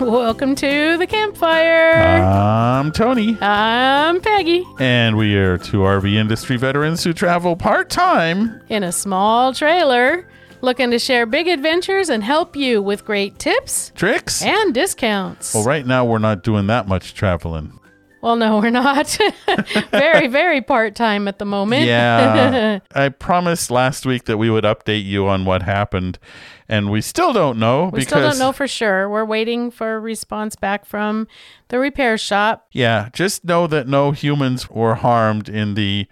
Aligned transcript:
Welcome 0.00 0.54
to 0.56 0.96
the 0.98 1.06
campfire. 1.06 1.94
I'm 2.22 2.90
Tony, 2.92 3.38
I'm 3.40 4.20
Peggy 4.20 4.64
and 4.80 5.16
we 5.16 5.36
are 5.36 5.56
two 5.56 5.78
RV 5.78 6.12
industry 6.14 6.56
veterans 6.56 7.04
who 7.04 7.12
travel 7.12 7.54
part 7.56 7.90
time. 7.90 8.60
in 8.68 8.82
a 8.82 8.90
small 8.92 9.52
trailer 9.54 10.26
looking 10.60 10.90
to 10.90 10.98
share 10.98 11.26
big 11.26 11.46
adventures 11.48 12.08
and 12.08 12.24
help 12.24 12.56
you 12.56 12.82
with 12.82 13.04
great 13.04 13.38
tips 13.38 13.92
Tricks? 13.94 14.42
and 14.42 14.74
discounts. 14.74 15.54
Well, 15.54 15.64
right 15.64 15.86
now 15.86 16.04
we're 16.04 16.18
not 16.18 16.42
doing 16.42 16.66
that 16.66 16.88
much 16.88 17.14
traveling. 17.14 17.78
Well, 18.24 18.36
no, 18.36 18.58
we're 18.58 18.70
not. 18.70 19.18
very, 19.90 20.28
very 20.28 20.62
part 20.62 20.94
time 20.94 21.28
at 21.28 21.38
the 21.38 21.44
moment. 21.44 21.84
Yeah. 21.84 22.78
I 22.94 23.10
promised 23.10 23.70
last 23.70 24.06
week 24.06 24.24
that 24.24 24.38
we 24.38 24.48
would 24.48 24.64
update 24.64 25.04
you 25.04 25.28
on 25.28 25.44
what 25.44 25.62
happened, 25.62 26.18
and 26.66 26.90
we 26.90 27.02
still 27.02 27.34
don't 27.34 27.58
know 27.58 27.90
we 27.92 28.00
still 28.00 28.22
don't 28.22 28.38
know 28.38 28.52
for 28.52 28.66
sure. 28.66 29.10
We're 29.10 29.26
waiting 29.26 29.70
for 29.70 29.96
a 29.96 30.00
response 30.00 30.56
back 30.56 30.86
from 30.86 31.28
the 31.68 31.78
repair 31.78 32.16
shop. 32.16 32.66
Yeah, 32.72 33.10
just 33.12 33.44
know 33.44 33.66
that 33.66 33.88
no 33.88 34.12
humans 34.12 34.70
were 34.70 34.94
harmed 34.94 35.50
in 35.50 35.74
the 35.74 36.06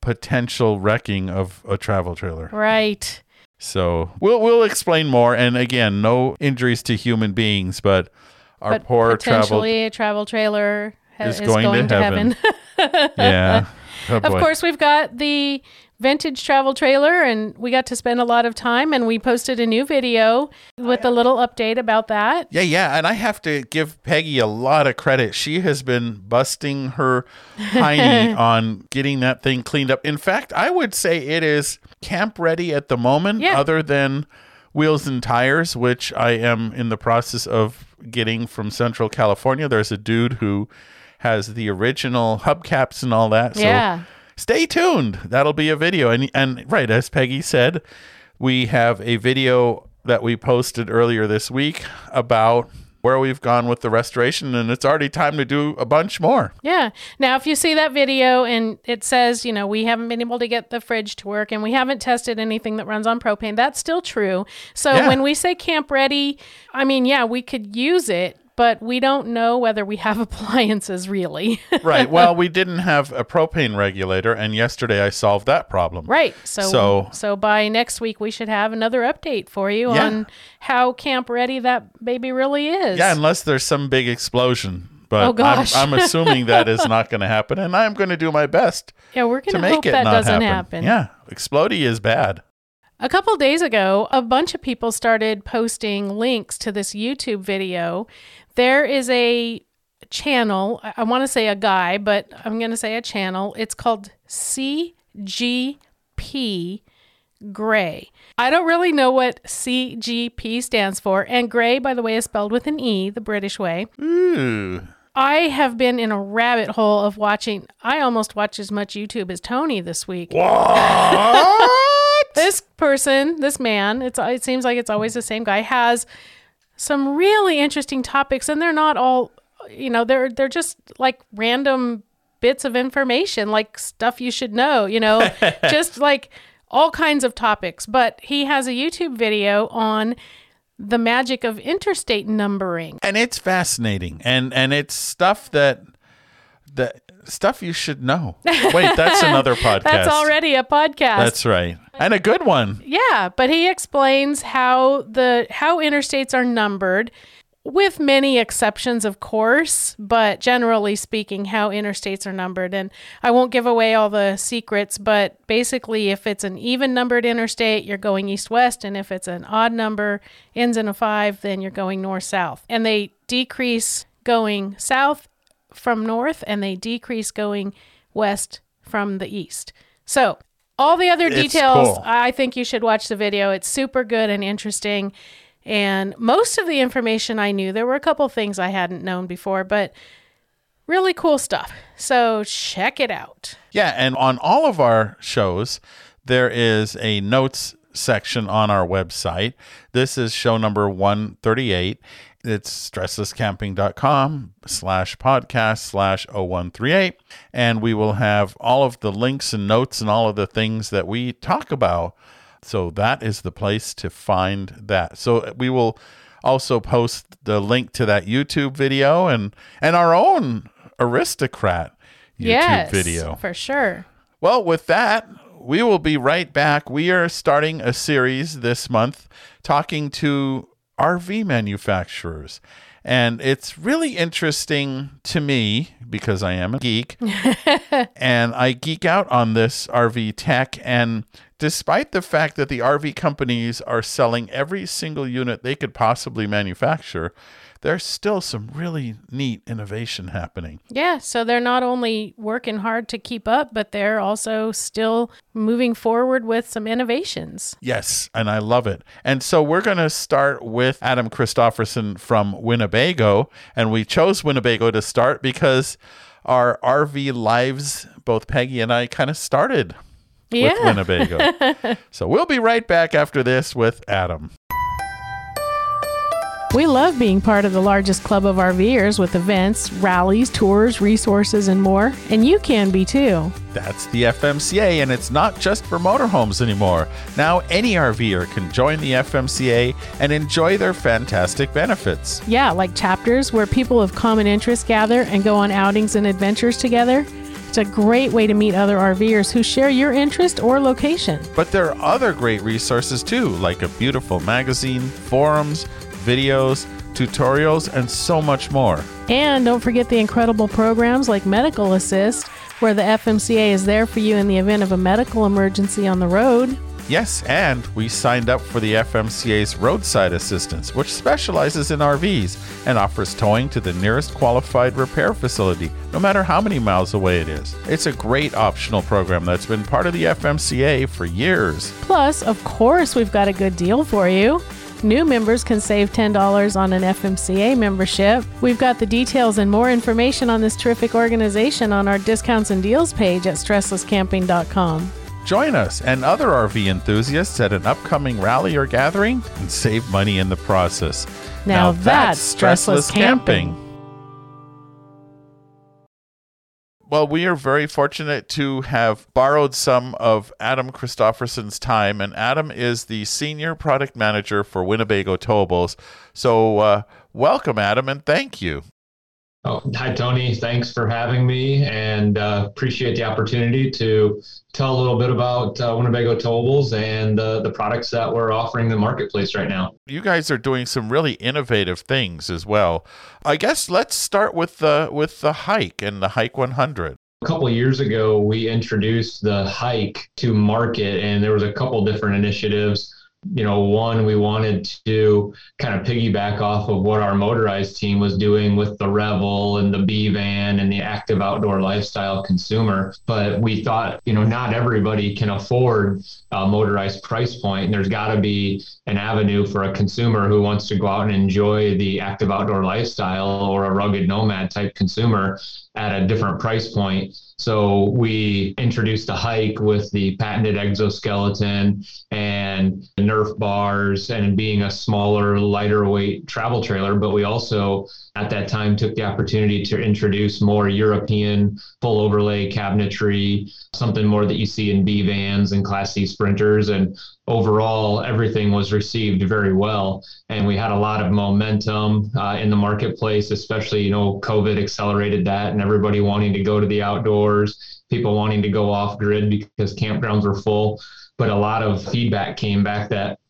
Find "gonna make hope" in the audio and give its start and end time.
89.40-89.86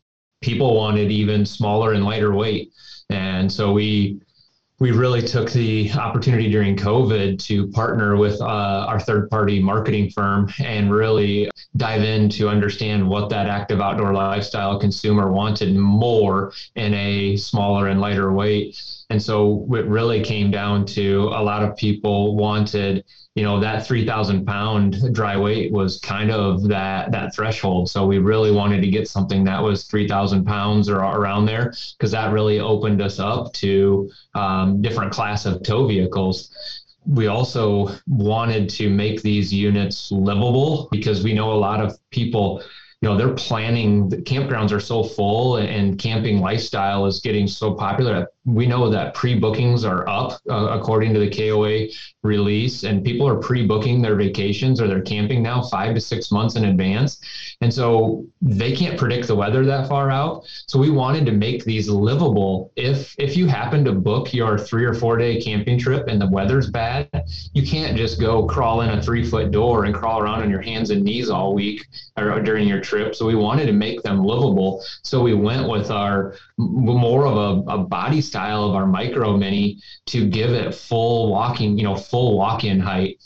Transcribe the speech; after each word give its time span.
people 0.41 0.75
wanted 0.75 1.11
even 1.11 1.45
smaller 1.45 1.93
and 1.93 2.05
lighter 2.05 2.33
weight. 2.33 2.73
And 3.11 3.53
so 3.53 3.73
we 3.73 4.21
we 4.81 4.93
really 4.93 5.21
took 5.21 5.53
the 5.53 5.93
opportunity 5.93 6.51
during 6.51 6.75
COVID 6.75 7.39
to 7.45 7.69
partner 7.69 8.17
with 8.17 8.41
uh, 8.41 8.87
our 8.89 8.99
third 8.99 9.29
party 9.29 9.61
marketing 9.63 10.11
firm 10.11 10.51
and 10.59 10.91
really 10.91 11.51
dive 11.77 12.03
in 12.03 12.31
to 12.31 12.49
understand 12.49 13.07
what 13.07 13.29
that 13.29 13.47
active 13.47 13.83
outdoor 13.83 14.15
lifestyle 14.15 14.81
consumer 14.81 15.31
wanted 15.31 15.77
more 15.77 16.53
in 16.77 16.95
a 16.95 17.37
smaller 17.37 17.89
and 17.89 18.01
lighter 18.01 18.33
weight. 18.33 19.00
And 19.11 19.21
so 19.23 19.67
it 19.73 19.87
really 19.87 20.23
came 20.23 20.51
down 20.51 20.87
to 20.87 21.25
a 21.35 21.43
lot 21.43 21.63
of 21.63 21.77
people 21.77 22.37
wanted 22.37 23.05
you 23.37 23.45
know 23.45 23.61
that 23.61 23.87
3000 23.87 24.45
pound 24.45 25.15
dry 25.15 25.37
weight 25.37 25.73
was 25.73 25.99
kind 26.01 26.31
of 26.31 26.69
that 26.69 27.13
that 27.13 27.35
threshold. 27.35 27.89
So 27.89 28.07
we 28.07 28.19
really 28.19 28.51
wanted 28.51 28.81
to 28.83 28.89
get 28.89 29.09
something 29.09 29.45
that 29.45 29.63
was 29.63 29.85
3000 29.85 30.45
pounds 30.45 30.89
or 30.89 30.99
around 30.99 31.47
there 31.47 31.73
because 31.97 32.11
that 32.11 32.33
really 32.33 32.61
opened 32.61 33.01
us 33.01 33.19
up 33.19 33.53
to 33.55 34.11
um, 34.35 34.83
different 34.83 35.13
class 35.13 35.47
of 35.47 35.63
tow 35.63 35.87
vehicles. 35.87 36.51
We 37.07 37.29
also 37.29 37.97
wanted 38.07 38.69
to 38.71 38.91
make 38.91 39.23
these 39.23 39.53
units 39.53 40.11
livable 40.13 40.89
because 40.91 41.23
we 41.23 41.33
know 41.33 41.53
a 41.53 41.55
lot 41.55 41.81
of 41.81 41.99
people 42.11 42.63
you 43.01 43.09
know 43.09 43.17
they're 43.17 43.35
planning 43.35 44.09
the 44.09 44.19
campgrounds 44.19 44.73
are 44.73 44.81
so 44.81 45.03
full 45.03 45.57
and 45.57 45.99
camping 45.99 46.41
lifestyle 46.41 47.07
is 47.07 47.21
getting 47.21 47.47
so 47.47 47.75
popular 47.75 48.29
we 48.47 48.67
know 48.67 48.89
that 48.89 49.13
pre-bookings 49.15 49.85
are 49.85 50.09
up 50.09 50.41
uh, 50.51 50.79
according 50.79 51.13
to 51.13 51.21
the 51.21 51.31
koa 51.31 51.87
release 52.23 52.85
and 52.85 53.05
people 53.05 53.29
are 53.29 53.37
pre-booking 53.37 54.01
their 54.01 54.17
vacations 54.17 54.81
or 54.81 54.89
their 54.89 55.03
camping 55.03 55.43
now 55.43 55.63
five 55.63 55.95
to 55.95 56.01
six 56.01 56.33
months 56.33 56.57
in 56.57 56.65
advance. 56.65 57.21
And 57.61 57.73
so 57.73 58.25
they 58.41 58.75
can't 58.75 58.99
predict 58.99 59.27
the 59.27 59.37
weather 59.37 59.65
that 59.67 59.89
far 59.89 60.11
out. 60.11 60.45
So 60.67 60.79
we 60.79 60.91
wanted 60.91 61.27
to 61.27 61.33
make 61.33 61.65
these 61.65 61.89
livable. 61.89 62.73
If 62.77 63.15
if 63.19 63.37
you 63.37 63.47
happen 63.47 63.85
to 63.85 63.93
book 63.93 64.33
your 64.33 64.59
three 64.59 64.85
or 64.85 64.95
four 64.95 65.19
day 65.19 65.41
camping 65.41 65.79
trip 65.79 66.09
and 66.09 66.21
the 66.21 66.29
weather's 66.29 66.71
bad 66.71 67.11
you 67.53 67.67
can't 67.67 67.97
just 67.97 68.21
go 68.21 68.47
crawl 68.47 68.83
in 68.83 68.91
a 68.91 69.03
three 69.03 69.25
foot 69.25 69.51
door 69.51 69.85
and 69.85 69.95
crawl 69.95 70.21
around 70.21 70.43
on 70.43 70.51
your 70.51 70.61
hands 70.61 70.91
and 70.91 71.03
knees 71.03 71.31
all 71.31 71.55
week 71.55 71.87
or 72.17 72.41
during 72.41 72.69
your 72.69 72.81
trip. 72.81 73.15
So 73.15 73.27
we 73.27 73.35
wanted 73.35 73.67
to 73.67 73.73
make 73.73 74.03
them 74.03 74.25
livable. 74.25 74.85
So 75.03 75.23
we 75.23 75.35
went 75.35 75.69
with 75.69 75.91
our 75.91 76.37
more 76.59 77.27
of 77.27 77.37
a, 77.37 77.71
a 77.71 77.79
body 77.79 78.21
style 78.31 78.65
of 78.65 78.75
our 78.75 78.87
micro 78.87 79.37
mini 79.37 79.81
to 80.07 80.29
give 80.29 80.51
it 80.51 80.75
full 80.75 81.31
walking 81.31 81.77
you 81.77 81.85
know 81.85 81.97
full 81.97 82.39
walk-in 82.39 82.81
height. 82.81 83.23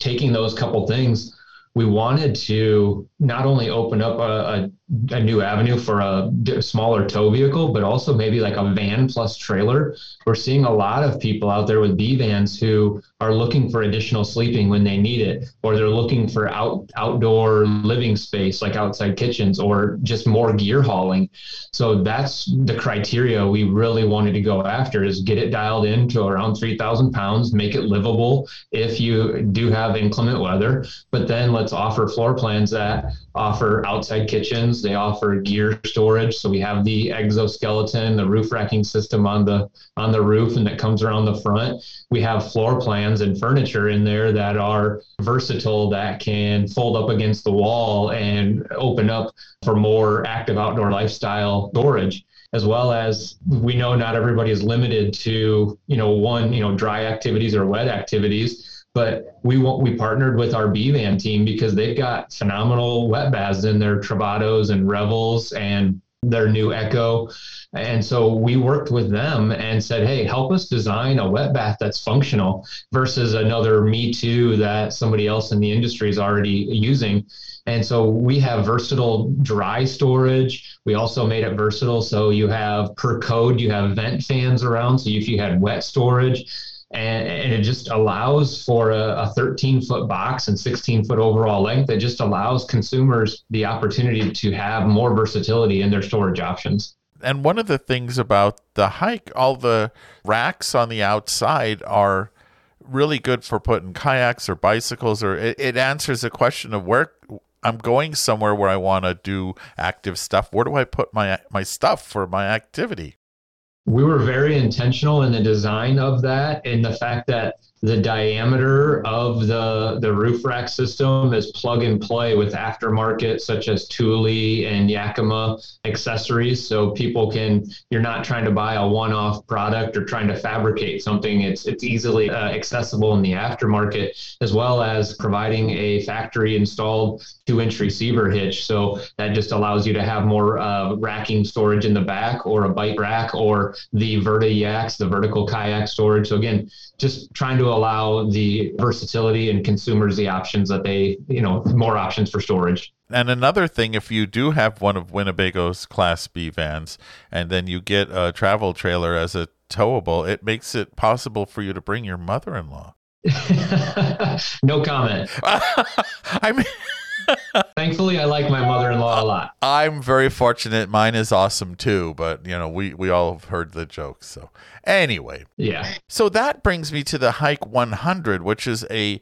Taking 0.00 0.32
those 0.32 0.54
couple 0.54 0.86
things 0.86 1.34
we 1.74 1.84
wanted 1.84 2.34
to 2.34 3.08
not 3.20 3.46
only 3.46 3.70
open 3.70 4.02
up 4.02 4.18
a, 4.18 4.22
a, 4.22 4.70
a 5.10 5.20
new 5.20 5.42
avenue 5.42 5.78
for 5.78 6.00
a 6.00 6.32
smaller 6.62 7.06
tow 7.06 7.28
vehicle, 7.30 7.72
but 7.74 7.82
also 7.82 8.14
maybe 8.14 8.40
like 8.40 8.56
a 8.56 8.72
van 8.72 9.06
plus 9.06 9.36
trailer. 9.36 9.94
We're 10.24 10.34
seeing 10.34 10.64
a 10.64 10.72
lot 10.72 11.04
of 11.04 11.20
people 11.20 11.50
out 11.50 11.66
there 11.66 11.80
with 11.80 11.96
B 11.96 12.16
vans 12.16 12.58
who 12.58 13.02
are 13.20 13.34
looking 13.34 13.68
for 13.70 13.82
additional 13.82 14.24
sleeping 14.24 14.70
when 14.70 14.84
they 14.84 14.96
need 14.96 15.20
it, 15.20 15.50
or 15.62 15.76
they're 15.76 15.88
looking 15.88 16.26
for 16.26 16.48
out 16.48 16.90
outdoor 16.96 17.66
living 17.66 18.16
space 18.16 18.62
like 18.62 18.76
outside 18.76 19.16
kitchens, 19.16 19.60
or 19.60 19.98
just 20.02 20.26
more 20.26 20.54
gear 20.54 20.80
hauling. 20.80 21.28
So 21.72 22.02
that's 22.02 22.46
the 22.64 22.76
criteria 22.76 23.46
we 23.46 23.64
really 23.64 24.06
wanted 24.06 24.32
to 24.32 24.40
go 24.40 24.64
after: 24.64 25.04
is 25.04 25.20
get 25.20 25.36
it 25.36 25.50
dialed 25.50 25.84
in 25.84 26.08
to 26.10 26.26
around 26.26 26.54
three 26.54 26.78
thousand 26.78 27.12
pounds, 27.12 27.52
make 27.52 27.74
it 27.74 27.82
livable 27.82 28.48
if 28.72 29.00
you 29.00 29.42
do 29.42 29.68
have 29.70 29.96
inclement 29.96 30.40
weather, 30.40 30.86
but 31.10 31.28
then 31.28 31.52
let's 31.52 31.74
offer 31.74 32.08
floor 32.08 32.34
plans 32.34 32.70
that 32.70 33.12
offer 33.34 33.86
outside 33.86 34.28
kitchens. 34.28 34.77
They 34.82 34.94
offer 34.94 35.36
gear 35.36 35.80
storage. 35.84 36.36
So 36.36 36.48
we 36.48 36.60
have 36.60 36.84
the 36.84 37.12
exoskeleton, 37.12 38.16
the 38.16 38.26
roof 38.26 38.52
racking 38.52 38.84
system 38.84 39.26
on 39.26 39.44
the 39.44 39.68
on 39.96 40.12
the 40.12 40.22
roof, 40.22 40.56
and 40.56 40.66
that 40.66 40.78
comes 40.78 41.02
around 41.02 41.24
the 41.24 41.40
front. 41.40 41.82
We 42.10 42.20
have 42.22 42.52
floor 42.52 42.80
plans 42.80 43.20
and 43.20 43.38
furniture 43.38 43.88
in 43.88 44.04
there 44.04 44.32
that 44.32 44.56
are 44.56 45.02
versatile 45.20 45.90
that 45.90 46.20
can 46.20 46.68
fold 46.68 46.96
up 46.96 47.10
against 47.10 47.44
the 47.44 47.52
wall 47.52 48.12
and 48.12 48.66
open 48.72 49.10
up 49.10 49.34
for 49.64 49.74
more 49.74 50.26
active 50.26 50.58
outdoor 50.58 50.90
lifestyle 50.90 51.70
storage 51.70 52.24
as 52.52 52.64
well 52.64 52.92
as 52.92 53.36
we 53.46 53.76
know 53.76 53.94
not 53.94 54.16
everybody 54.16 54.50
is 54.50 54.62
limited 54.62 55.12
to 55.12 55.78
you 55.86 55.96
know 55.96 56.10
one 56.10 56.52
you 56.52 56.60
know 56.60 56.74
dry 56.74 57.04
activities 57.04 57.54
or 57.54 57.66
wet 57.66 57.88
activities 57.88 58.77
but 58.94 59.38
we 59.42 59.58
we 59.58 59.96
partnered 59.96 60.36
with 60.36 60.54
our 60.54 60.68
B 60.68 60.90
van 60.90 61.18
team 61.18 61.44
because 61.44 61.74
they've 61.74 61.96
got 61.96 62.32
phenomenal 62.32 63.08
wet 63.08 63.30
baths 63.30 63.64
in 63.64 63.78
their 63.78 64.00
Travatos 64.00 64.70
and 64.70 64.88
Revels 64.88 65.52
and 65.52 66.00
their 66.22 66.48
new 66.48 66.70
Ekko. 66.70 67.32
And 67.74 68.04
so 68.04 68.34
we 68.34 68.56
worked 68.56 68.90
with 68.90 69.10
them 69.10 69.52
and 69.52 69.82
said, 69.82 70.06
hey, 70.06 70.24
help 70.24 70.52
us 70.52 70.68
design 70.68 71.18
a 71.18 71.30
wet 71.30 71.52
bath 71.52 71.76
that's 71.78 72.02
functional 72.02 72.66
versus 72.92 73.34
another 73.34 73.82
Me 73.82 74.12
Too 74.12 74.56
that 74.56 74.92
somebody 74.92 75.26
else 75.26 75.52
in 75.52 75.60
the 75.60 75.70
industry 75.70 76.08
is 76.08 76.18
already 76.18 76.66
using. 76.70 77.24
And 77.66 77.84
so 77.84 78.08
we 78.08 78.40
have 78.40 78.64
versatile 78.64 79.30
dry 79.42 79.84
storage. 79.84 80.78
We 80.86 80.94
also 80.94 81.26
made 81.26 81.44
it 81.44 81.54
versatile. 81.54 82.00
So 82.00 82.30
you 82.30 82.48
have 82.48 82.96
per 82.96 83.20
code, 83.20 83.60
you 83.60 83.70
have 83.70 83.94
vent 83.94 84.24
fans 84.24 84.64
around. 84.64 84.98
So 84.98 85.10
if 85.10 85.28
you 85.28 85.38
had 85.38 85.60
wet 85.60 85.84
storage, 85.84 86.50
and, 86.90 87.28
and 87.28 87.52
it 87.52 87.62
just 87.62 87.90
allows 87.90 88.64
for 88.64 88.90
a, 88.90 89.22
a 89.22 89.32
13 89.34 89.82
foot 89.82 90.08
box 90.08 90.48
and 90.48 90.58
16 90.58 91.04
foot 91.04 91.18
overall 91.18 91.62
length. 91.62 91.90
It 91.90 91.98
just 91.98 92.20
allows 92.20 92.64
consumers 92.64 93.44
the 93.50 93.66
opportunity 93.66 94.30
to 94.30 94.52
have 94.52 94.86
more 94.86 95.14
versatility 95.14 95.82
in 95.82 95.90
their 95.90 96.02
storage 96.02 96.40
options. 96.40 96.96
And 97.22 97.44
one 97.44 97.58
of 97.58 97.66
the 97.66 97.78
things 97.78 98.16
about 98.16 98.60
the 98.74 98.88
hike, 98.88 99.30
all 99.34 99.56
the 99.56 99.92
racks 100.24 100.74
on 100.74 100.88
the 100.88 101.02
outside 101.02 101.82
are 101.84 102.30
really 102.80 103.18
good 103.18 103.44
for 103.44 103.60
putting 103.60 103.92
kayaks 103.92 104.48
or 104.48 104.54
bicycles, 104.54 105.22
or 105.22 105.36
it, 105.36 105.58
it 105.58 105.76
answers 105.76 106.22
the 106.22 106.30
question 106.30 106.72
of 106.72 106.86
where 106.86 107.12
I'm 107.62 107.76
going 107.76 108.14
somewhere 108.14 108.54
where 108.54 108.70
I 108.70 108.76
want 108.76 109.04
to 109.04 109.14
do 109.14 109.54
active 109.76 110.18
stuff. 110.18 110.52
Where 110.52 110.64
do 110.64 110.74
I 110.76 110.84
put 110.84 111.12
my 111.12 111.38
my 111.50 111.64
stuff 111.64 112.06
for 112.06 112.26
my 112.26 112.46
activity? 112.46 113.17
We 113.88 114.04
were 114.04 114.18
very 114.18 114.58
intentional 114.58 115.22
in 115.22 115.32
the 115.32 115.40
design 115.40 115.98
of 115.98 116.20
that 116.20 116.64
and 116.66 116.84
the 116.84 116.92
fact 116.94 117.26
that 117.26 117.56
the 117.82 117.96
diameter 117.96 119.06
of 119.06 119.46
the 119.46 119.98
the 120.00 120.12
roof 120.12 120.44
rack 120.44 120.68
system 120.68 121.32
is 121.32 121.52
plug 121.52 121.82
and 121.82 122.00
play 122.00 122.36
with 122.36 122.52
aftermarket 122.52 123.40
such 123.40 123.68
as 123.68 123.86
Thule 123.86 124.26
and 124.66 124.90
Yakima 124.90 125.58
accessories. 125.84 126.66
So 126.66 126.90
people 126.90 127.30
can 127.30 127.66
you're 127.90 128.02
not 128.02 128.24
trying 128.24 128.44
to 128.44 128.50
buy 128.50 128.74
a 128.74 128.86
one-off 128.86 129.46
product 129.46 129.96
or 129.96 130.04
trying 130.04 130.28
to 130.28 130.36
fabricate 130.36 131.02
something. 131.02 131.42
It's 131.42 131.66
it's 131.66 131.84
easily 131.84 132.30
uh, 132.30 132.50
accessible 132.50 133.14
in 133.14 133.22
the 133.22 133.32
aftermarket 133.32 134.36
as 134.40 134.52
well 134.52 134.82
as 134.82 135.14
providing 135.14 135.70
a 135.70 136.02
factory 136.02 136.56
installed 136.56 137.22
2-inch 137.46 137.78
receiver 137.78 138.28
hitch. 138.28 138.64
So 138.64 139.00
that 139.18 139.34
just 139.34 139.52
allows 139.52 139.86
you 139.86 139.92
to 139.92 140.02
have 140.02 140.24
more 140.24 140.58
uh, 140.58 140.94
racking 140.94 141.44
storage 141.44 141.84
in 141.84 141.94
the 141.94 142.00
back 142.00 142.44
or 142.44 142.64
a 142.64 142.68
bike 142.68 142.98
rack 142.98 143.34
or 143.34 143.76
the 143.92 144.20
Verta 144.20 144.48
Yaks 144.48 144.96
the 144.96 145.06
vertical 145.06 145.46
kayak 145.46 145.86
storage. 145.86 146.28
So 146.28 146.36
again 146.36 146.70
just 146.98 147.32
trying 147.32 147.58
to 147.58 147.67
allow 147.72 148.28
the 148.28 148.72
versatility 148.78 149.50
and 149.50 149.64
consumers 149.64 150.16
the 150.16 150.28
options 150.28 150.68
that 150.68 150.84
they, 150.84 151.18
you 151.28 151.40
know, 151.40 151.62
more 151.66 151.96
options 151.96 152.30
for 152.30 152.40
storage. 152.40 152.92
And 153.10 153.30
another 153.30 153.66
thing, 153.66 153.94
if 153.94 154.10
you 154.10 154.26
do 154.26 154.50
have 154.50 154.80
one 154.80 154.96
of 154.96 155.12
Winnebago's 155.12 155.86
Class 155.86 156.26
B 156.26 156.50
vans 156.50 156.98
and 157.32 157.50
then 157.50 157.66
you 157.66 157.80
get 157.80 158.08
a 158.10 158.32
travel 158.32 158.74
trailer 158.74 159.16
as 159.16 159.34
a 159.34 159.48
towable, 159.70 160.28
it 160.28 160.42
makes 160.42 160.74
it 160.74 160.96
possible 160.96 161.46
for 161.46 161.62
you 161.62 161.72
to 161.72 161.80
bring 161.80 162.04
your 162.04 162.18
mother 162.18 162.54
in 162.56 162.70
law. 162.70 162.94
no 164.62 164.82
comment. 164.82 165.30
I 165.42 166.52
mean, 166.54 166.64
Thankfully, 167.76 168.18
I 168.18 168.24
like 168.24 168.50
my 168.50 168.60
mother-in-law 168.60 169.22
a 169.22 169.24
lot. 169.24 169.54
I'm 169.62 170.02
very 170.02 170.28
fortunate. 170.28 170.88
Mine 170.88 171.14
is 171.14 171.32
awesome 171.32 171.74
too, 171.74 172.14
but 172.14 172.46
you 172.46 172.58
know, 172.58 172.68
we 172.68 172.94
we 172.94 173.10
all 173.10 173.34
have 173.34 173.44
heard 173.44 173.72
the 173.72 173.86
jokes. 173.86 174.26
So 174.26 174.50
anyway, 174.84 175.44
yeah. 175.56 175.94
So 176.08 176.28
that 176.30 176.62
brings 176.62 176.92
me 176.92 177.02
to 177.04 177.18
the 177.18 177.32
Hike 177.32 177.66
100, 177.66 178.42
which 178.42 178.66
is 178.66 178.84
a 178.90 179.20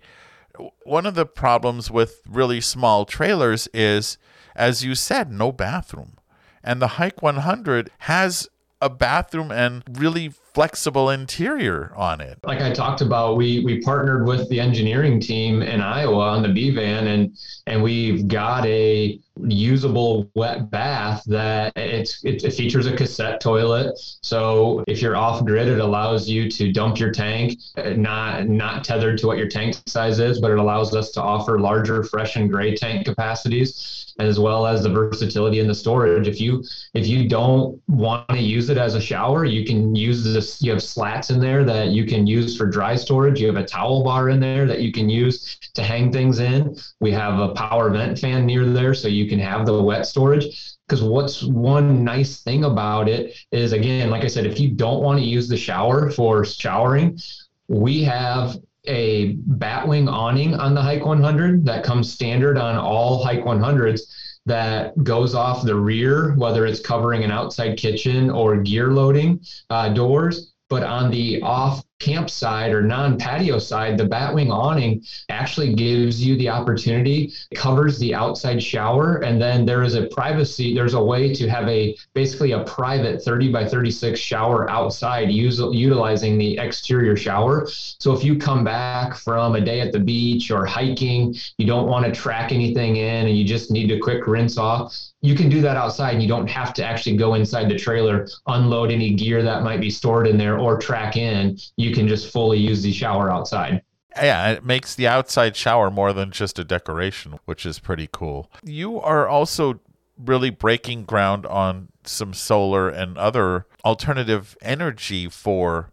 one 0.84 1.06
of 1.06 1.14
the 1.14 1.26
problems 1.26 1.90
with 1.90 2.20
really 2.28 2.60
small 2.60 3.04
trailers 3.04 3.68
is, 3.74 4.18
as 4.54 4.84
you 4.84 4.94
said, 4.94 5.30
no 5.30 5.52
bathroom, 5.52 6.16
and 6.64 6.80
the 6.80 6.88
Hike 6.88 7.22
100 7.22 7.90
has 7.98 8.48
a 8.80 8.90
bathroom 8.90 9.50
and 9.50 9.82
really 9.98 10.32
flexible 10.56 11.10
interior 11.10 11.92
on 11.94 12.18
it. 12.22 12.38
Like 12.42 12.62
I 12.62 12.72
talked 12.72 13.02
about, 13.02 13.36
we 13.36 13.62
we 13.62 13.82
partnered 13.82 14.26
with 14.26 14.48
the 14.48 14.58
engineering 14.58 15.20
team 15.20 15.60
in 15.60 15.82
Iowa 15.82 16.30
on 16.30 16.42
the 16.42 16.48
B 16.48 16.70
van, 16.70 17.08
and 17.08 17.36
and 17.66 17.82
we've 17.82 18.26
got 18.26 18.64
a 18.64 19.20
usable 19.44 20.30
wet 20.34 20.70
bath 20.70 21.22
that 21.26 21.74
it's 21.76 22.24
it, 22.24 22.42
it, 22.42 22.54
features 22.54 22.86
a 22.86 22.96
cassette 22.96 23.38
toilet. 23.38 23.98
So 24.22 24.82
if 24.86 25.02
you're 25.02 25.14
off 25.14 25.44
grid, 25.44 25.68
it 25.68 25.78
allows 25.78 26.26
you 26.26 26.50
to 26.52 26.72
dump 26.72 26.98
your 26.98 27.12
tank, 27.12 27.58
not 27.76 28.48
not 28.48 28.82
tethered 28.82 29.18
to 29.18 29.26
what 29.26 29.36
your 29.36 29.48
tank 29.48 29.76
size 29.84 30.20
is, 30.20 30.40
but 30.40 30.50
it 30.50 30.58
allows 30.58 30.94
us 30.94 31.10
to 31.12 31.22
offer 31.22 31.60
larger 31.60 32.02
fresh 32.02 32.36
and 32.36 32.50
gray 32.50 32.74
tank 32.74 33.04
capacities 33.04 34.14
as 34.18 34.40
well 34.40 34.66
as 34.66 34.82
the 34.82 34.88
versatility 34.88 35.60
in 35.60 35.68
the 35.68 35.74
storage. 35.74 36.26
If 36.28 36.40
you 36.40 36.64
if 36.94 37.06
you 37.06 37.28
don't 37.28 37.80
want 37.88 38.28
to 38.30 38.38
use 38.38 38.70
it 38.70 38.78
as 38.78 38.94
a 38.94 39.00
shower, 39.00 39.44
you 39.44 39.64
can 39.64 39.94
use 39.94 40.24
this. 40.24 40.45
You 40.60 40.72
have 40.72 40.82
slats 40.82 41.30
in 41.30 41.40
there 41.40 41.64
that 41.64 41.88
you 41.88 42.04
can 42.04 42.26
use 42.26 42.56
for 42.56 42.66
dry 42.66 42.96
storage. 42.96 43.40
You 43.40 43.46
have 43.46 43.56
a 43.56 43.64
towel 43.64 44.04
bar 44.04 44.28
in 44.30 44.40
there 44.40 44.66
that 44.66 44.80
you 44.80 44.92
can 44.92 45.08
use 45.08 45.56
to 45.74 45.82
hang 45.82 46.12
things 46.12 46.38
in. 46.38 46.76
We 47.00 47.12
have 47.12 47.38
a 47.38 47.54
power 47.54 47.90
vent 47.90 48.18
fan 48.18 48.46
near 48.46 48.64
there, 48.64 48.94
so 48.94 49.08
you 49.08 49.28
can 49.28 49.38
have 49.38 49.66
the 49.66 49.82
wet 49.82 50.06
storage 50.06 50.76
because 50.86 51.02
what's 51.02 51.42
one 51.42 52.04
nice 52.04 52.42
thing 52.42 52.64
about 52.64 53.08
it 53.08 53.36
is 53.50 53.72
again 53.72 54.08
like 54.08 54.22
i 54.22 54.28
said 54.28 54.46
if 54.46 54.60
you 54.60 54.68
don't 54.68 55.02
want 55.02 55.18
to 55.18 55.24
use 55.24 55.48
the 55.48 55.56
shower 55.56 56.12
for 56.12 56.44
showering 56.44 57.18
we 57.66 58.04
have 58.04 58.56
a 58.86 59.34
batwing 59.34 60.10
awning 60.10 60.54
on 60.54 60.74
the 60.74 60.82
Hike 60.82 61.04
100 61.04 61.64
that 61.64 61.82
comes 61.82 62.12
standard 62.12 62.56
on 62.56 62.76
all 62.76 63.24
Hike 63.24 63.44
100s 63.44 64.02
that 64.46 65.02
goes 65.04 65.34
off 65.34 65.64
the 65.64 65.74
rear, 65.74 66.34
whether 66.34 66.66
it's 66.66 66.80
covering 66.80 67.24
an 67.24 67.30
outside 67.30 67.76
kitchen 67.76 68.30
or 68.30 68.56
gear 68.56 68.92
loading 68.92 69.40
uh, 69.70 69.90
doors. 69.90 70.54
But 70.68 70.82
on 70.82 71.10
the 71.10 71.42
off 71.42 71.84
campsite 71.98 72.72
or 72.72 72.82
non-patio 72.82 73.58
side, 73.58 73.96
the 73.96 74.04
batwing 74.04 74.50
awning 74.52 75.02
actually 75.28 75.74
gives 75.74 76.24
you 76.24 76.36
the 76.36 76.48
opportunity, 76.48 77.32
covers 77.54 77.98
the 77.98 78.14
outside 78.14 78.62
shower, 78.62 79.18
and 79.18 79.40
then 79.40 79.64
there 79.64 79.82
is 79.82 79.94
a 79.94 80.06
privacy. 80.06 80.74
There's 80.74 80.94
a 80.94 81.02
way 81.02 81.34
to 81.34 81.48
have 81.48 81.68
a 81.68 81.96
basically 82.14 82.52
a 82.52 82.64
private 82.64 83.22
30 83.22 83.50
by 83.50 83.66
36 83.66 84.18
shower 84.18 84.70
outside, 84.70 85.30
use, 85.30 85.58
utilizing 85.58 86.38
the 86.38 86.58
exterior 86.58 87.16
shower. 87.16 87.66
So 87.66 88.12
if 88.12 88.22
you 88.22 88.36
come 88.36 88.62
back 88.62 89.14
from 89.14 89.56
a 89.56 89.60
day 89.60 89.80
at 89.80 89.92
the 89.92 90.00
beach 90.00 90.50
or 90.50 90.66
hiking, 90.66 91.34
you 91.58 91.66
don't 91.66 91.88
want 91.88 92.04
to 92.04 92.12
track 92.12 92.52
anything 92.52 92.96
in, 92.96 93.26
and 93.26 93.36
you 93.36 93.44
just 93.44 93.70
need 93.70 93.90
a 93.90 93.98
quick 93.98 94.26
rinse 94.26 94.58
off. 94.58 94.94
You 95.22 95.34
can 95.34 95.48
do 95.48 95.62
that 95.62 95.76
outside, 95.76 96.12
and 96.12 96.22
you 96.22 96.28
don't 96.28 96.46
have 96.48 96.74
to 96.74 96.84
actually 96.84 97.16
go 97.16 97.34
inside 97.34 97.70
the 97.70 97.78
trailer, 97.78 98.28
unload 98.46 98.90
any 98.92 99.14
gear 99.14 99.42
that 99.42 99.62
might 99.62 99.80
be 99.80 99.90
stored 99.90 100.28
in 100.28 100.36
there, 100.36 100.58
or 100.58 100.78
track 100.78 101.16
in. 101.16 101.56
You 101.76 101.86
you 101.86 101.94
can 101.94 102.08
just 102.08 102.32
fully 102.32 102.58
use 102.58 102.82
the 102.82 102.92
shower 102.92 103.30
outside. 103.30 103.82
Yeah, 104.16 104.50
it 104.50 104.64
makes 104.64 104.94
the 104.94 105.06
outside 105.06 105.56
shower 105.56 105.90
more 105.90 106.12
than 106.12 106.30
just 106.30 106.58
a 106.58 106.64
decoration, 106.64 107.38
which 107.44 107.64
is 107.64 107.78
pretty 107.78 108.08
cool. 108.12 108.50
You 108.64 109.00
are 109.00 109.28
also 109.28 109.80
really 110.18 110.50
breaking 110.50 111.04
ground 111.04 111.46
on 111.46 111.88
some 112.04 112.32
solar 112.32 112.88
and 112.88 113.18
other 113.18 113.66
alternative 113.84 114.56
energy 114.62 115.28
for 115.28 115.92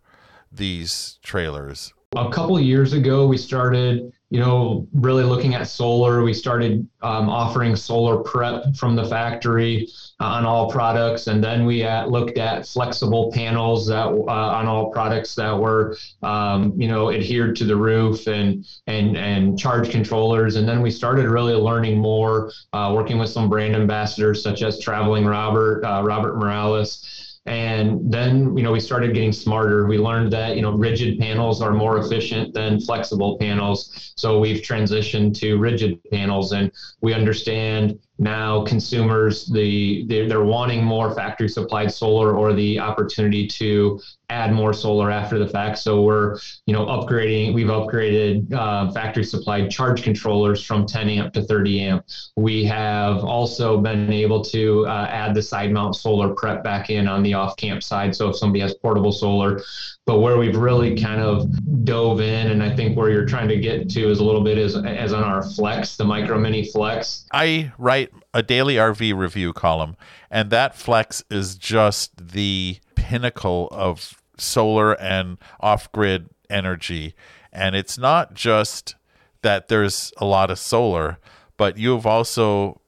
these 0.51 1.20
trailers. 1.22 1.94
A 2.15 2.30
couple 2.30 2.60
years 2.60 2.94
ago, 2.94 3.27
we 3.27 3.38
started 3.38 4.13
you 4.33 4.39
know, 4.39 4.87
really 4.93 5.23
looking 5.23 5.53
at 5.53 5.67
solar. 5.67 6.23
We 6.23 6.33
started 6.33 6.87
um, 7.03 7.29
offering 7.29 7.75
solar 7.75 8.17
prep 8.17 8.75
from 8.75 8.95
the 8.95 9.05
factory 9.05 9.87
uh, 10.19 10.25
on 10.25 10.43
all 10.43 10.71
products, 10.71 11.27
and 11.27 11.43
then 11.43 11.67
we 11.67 11.83
at, 11.83 12.09
looked 12.09 12.39
at 12.39 12.65
flexible 12.65 13.31
panels 13.31 13.85
that 13.89 14.07
uh, 14.07 14.57
on 14.57 14.65
all 14.65 14.89
products 14.89 15.35
that 15.35 15.55
were, 15.55 15.95
um, 16.23 16.73
you 16.75 16.87
know, 16.87 17.11
adhered 17.11 17.55
to 17.57 17.63
the 17.63 17.75
roof 17.75 18.25
and 18.25 18.65
and 18.87 19.15
and 19.17 19.59
charge 19.59 19.91
controllers. 19.91 20.55
And 20.55 20.67
then 20.67 20.81
we 20.81 20.89
started 20.89 21.29
really 21.29 21.53
learning 21.53 21.99
more, 21.99 22.51
uh, 22.73 22.91
working 22.91 23.19
with 23.19 23.29
some 23.29 23.49
brand 23.49 23.75
ambassadors 23.75 24.41
such 24.41 24.63
as 24.63 24.79
Traveling 24.79 25.25
Robert, 25.25 25.85
uh, 25.85 26.01
Robert 26.03 26.37
Morales. 26.37 27.32
And 27.45 28.09
then, 28.12 28.55
you 28.55 28.63
know, 28.63 28.71
we 28.71 28.79
started 28.79 29.13
getting 29.13 29.33
smarter. 29.33 29.85
We 29.85 29.97
learned 29.97 30.31
that, 30.31 30.55
you 30.55 30.62
know, 30.62 30.71
rigid 30.71 31.19
panels 31.19 31.62
are 31.62 31.73
more 31.73 31.97
efficient 31.97 32.53
than 32.53 32.79
flexible 32.79 33.38
panels. 33.38 34.13
So 34.15 34.39
we've 34.39 34.62
transitioned 34.62 35.38
to 35.39 35.57
rigid 35.57 36.00
panels 36.09 36.53
and 36.53 36.71
we 37.01 37.13
understand 37.13 38.00
now 38.20 38.63
consumers 38.63 39.48
the 39.48 40.05
they're, 40.08 40.27
they're 40.27 40.43
wanting 40.43 40.84
more 40.84 41.13
factory 41.15 41.50
supplied 41.50 41.91
solar 41.91 42.36
or 42.36 42.53
the 42.53 42.79
opportunity 42.79 43.48
to 43.48 44.00
add 44.29 44.51
more 44.51 44.74
solar 44.74 45.12
after 45.12 45.38
the 45.38 45.48
fact. 45.48 45.77
So 45.77 46.01
we're, 46.01 46.39
you 46.65 46.74
know, 46.74 46.86
upgrading. 46.86 47.53
We've 47.53 47.67
upgraded 47.67 48.51
uh, 48.53 48.91
factory 48.91 49.24
supplied 49.24 49.70
charge 49.70 50.03
controllers 50.03 50.63
from 50.63 50.86
10 50.86 51.10
amp 51.10 51.34
to 51.34 51.43
30 51.43 51.82
amp. 51.82 52.05
We 52.36 52.63
have 52.65 53.24
also 53.24 53.79
been 53.79 54.12
able 54.12 54.43
to 54.46 54.88
uh, 54.88 55.08
add 55.10 55.36
the 55.36 55.41
side 55.41 55.72
mount 55.72 55.96
solar 55.96 56.34
prep 56.34 56.63
back 56.63 56.89
in 56.89 57.08
on 57.08 57.22
the 57.24 57.34
off 57.34 57.58
camp 57.58 57.84
side. 57.84 58.15
So 58.15 58.29
if 58.29 58.36
somebody 58.38 58.62
has 58.62 58.74
portable 58.74 59.12
solar, 59.12 59.62
but 60.05 60.20
where 60.20 60.38
we've 60.38 60.58
really 60.58 61.00
kind 61.00 61.22
of 61.22 61.48
dove 61.86 62.20
in, 62.20 62.51
and 62.51 62.62
I 62.62 62.75
think 62.75 62.98
where 62.98 63.10
you're 63.10 63.25
trying 63.25 63.48
to 63.50 63.58
get 63.58 63.89
to 63.91 64.10
is 64.10 64.20
a 64.20 64.24
little 64.24 64.43
bit 64.43 64.58
as 64.58 64.75
as 64.75 65.13
on 65.13 65.24
our 65.24 65.43
Flex, 65.43 65.96
the 65.96 66.03
Micro 66.03 66.38
Mini 66.38 66.65
Flex. 66.65 67.25
I 67.32 67.72
write 67.77 68.12
a 68.34 68.43
daily 68.43 68.75
RV 68.75 69.15
review 69.15 69.53
column, 69.53 69.96
and 70.29 70.50
that 70.50 70.75
Flex 70.75 71.24
is 71.29 71.55
just 71.55 72.34
the 72.34 72.79
pinnacle 72.96 73.67
of 73.72 74.13
solar 74.38 74.93
and 75.00 75.38
off 75.60 75.91
grid 75.91 76.29
energy. 76.50 77.15
And 77.51 77.75
it's 77.75 77.98
not 77.98 78.34
just 78.34 78.96
that 79.41 79.67
there's 79.67 80.12
a 80.17 80.25
lot 80.25 80.50
of 80.50 80.58
solar, 80.58 81.20
but 81.58 81.77
you've 81.77 82.05
also 82.05 82.82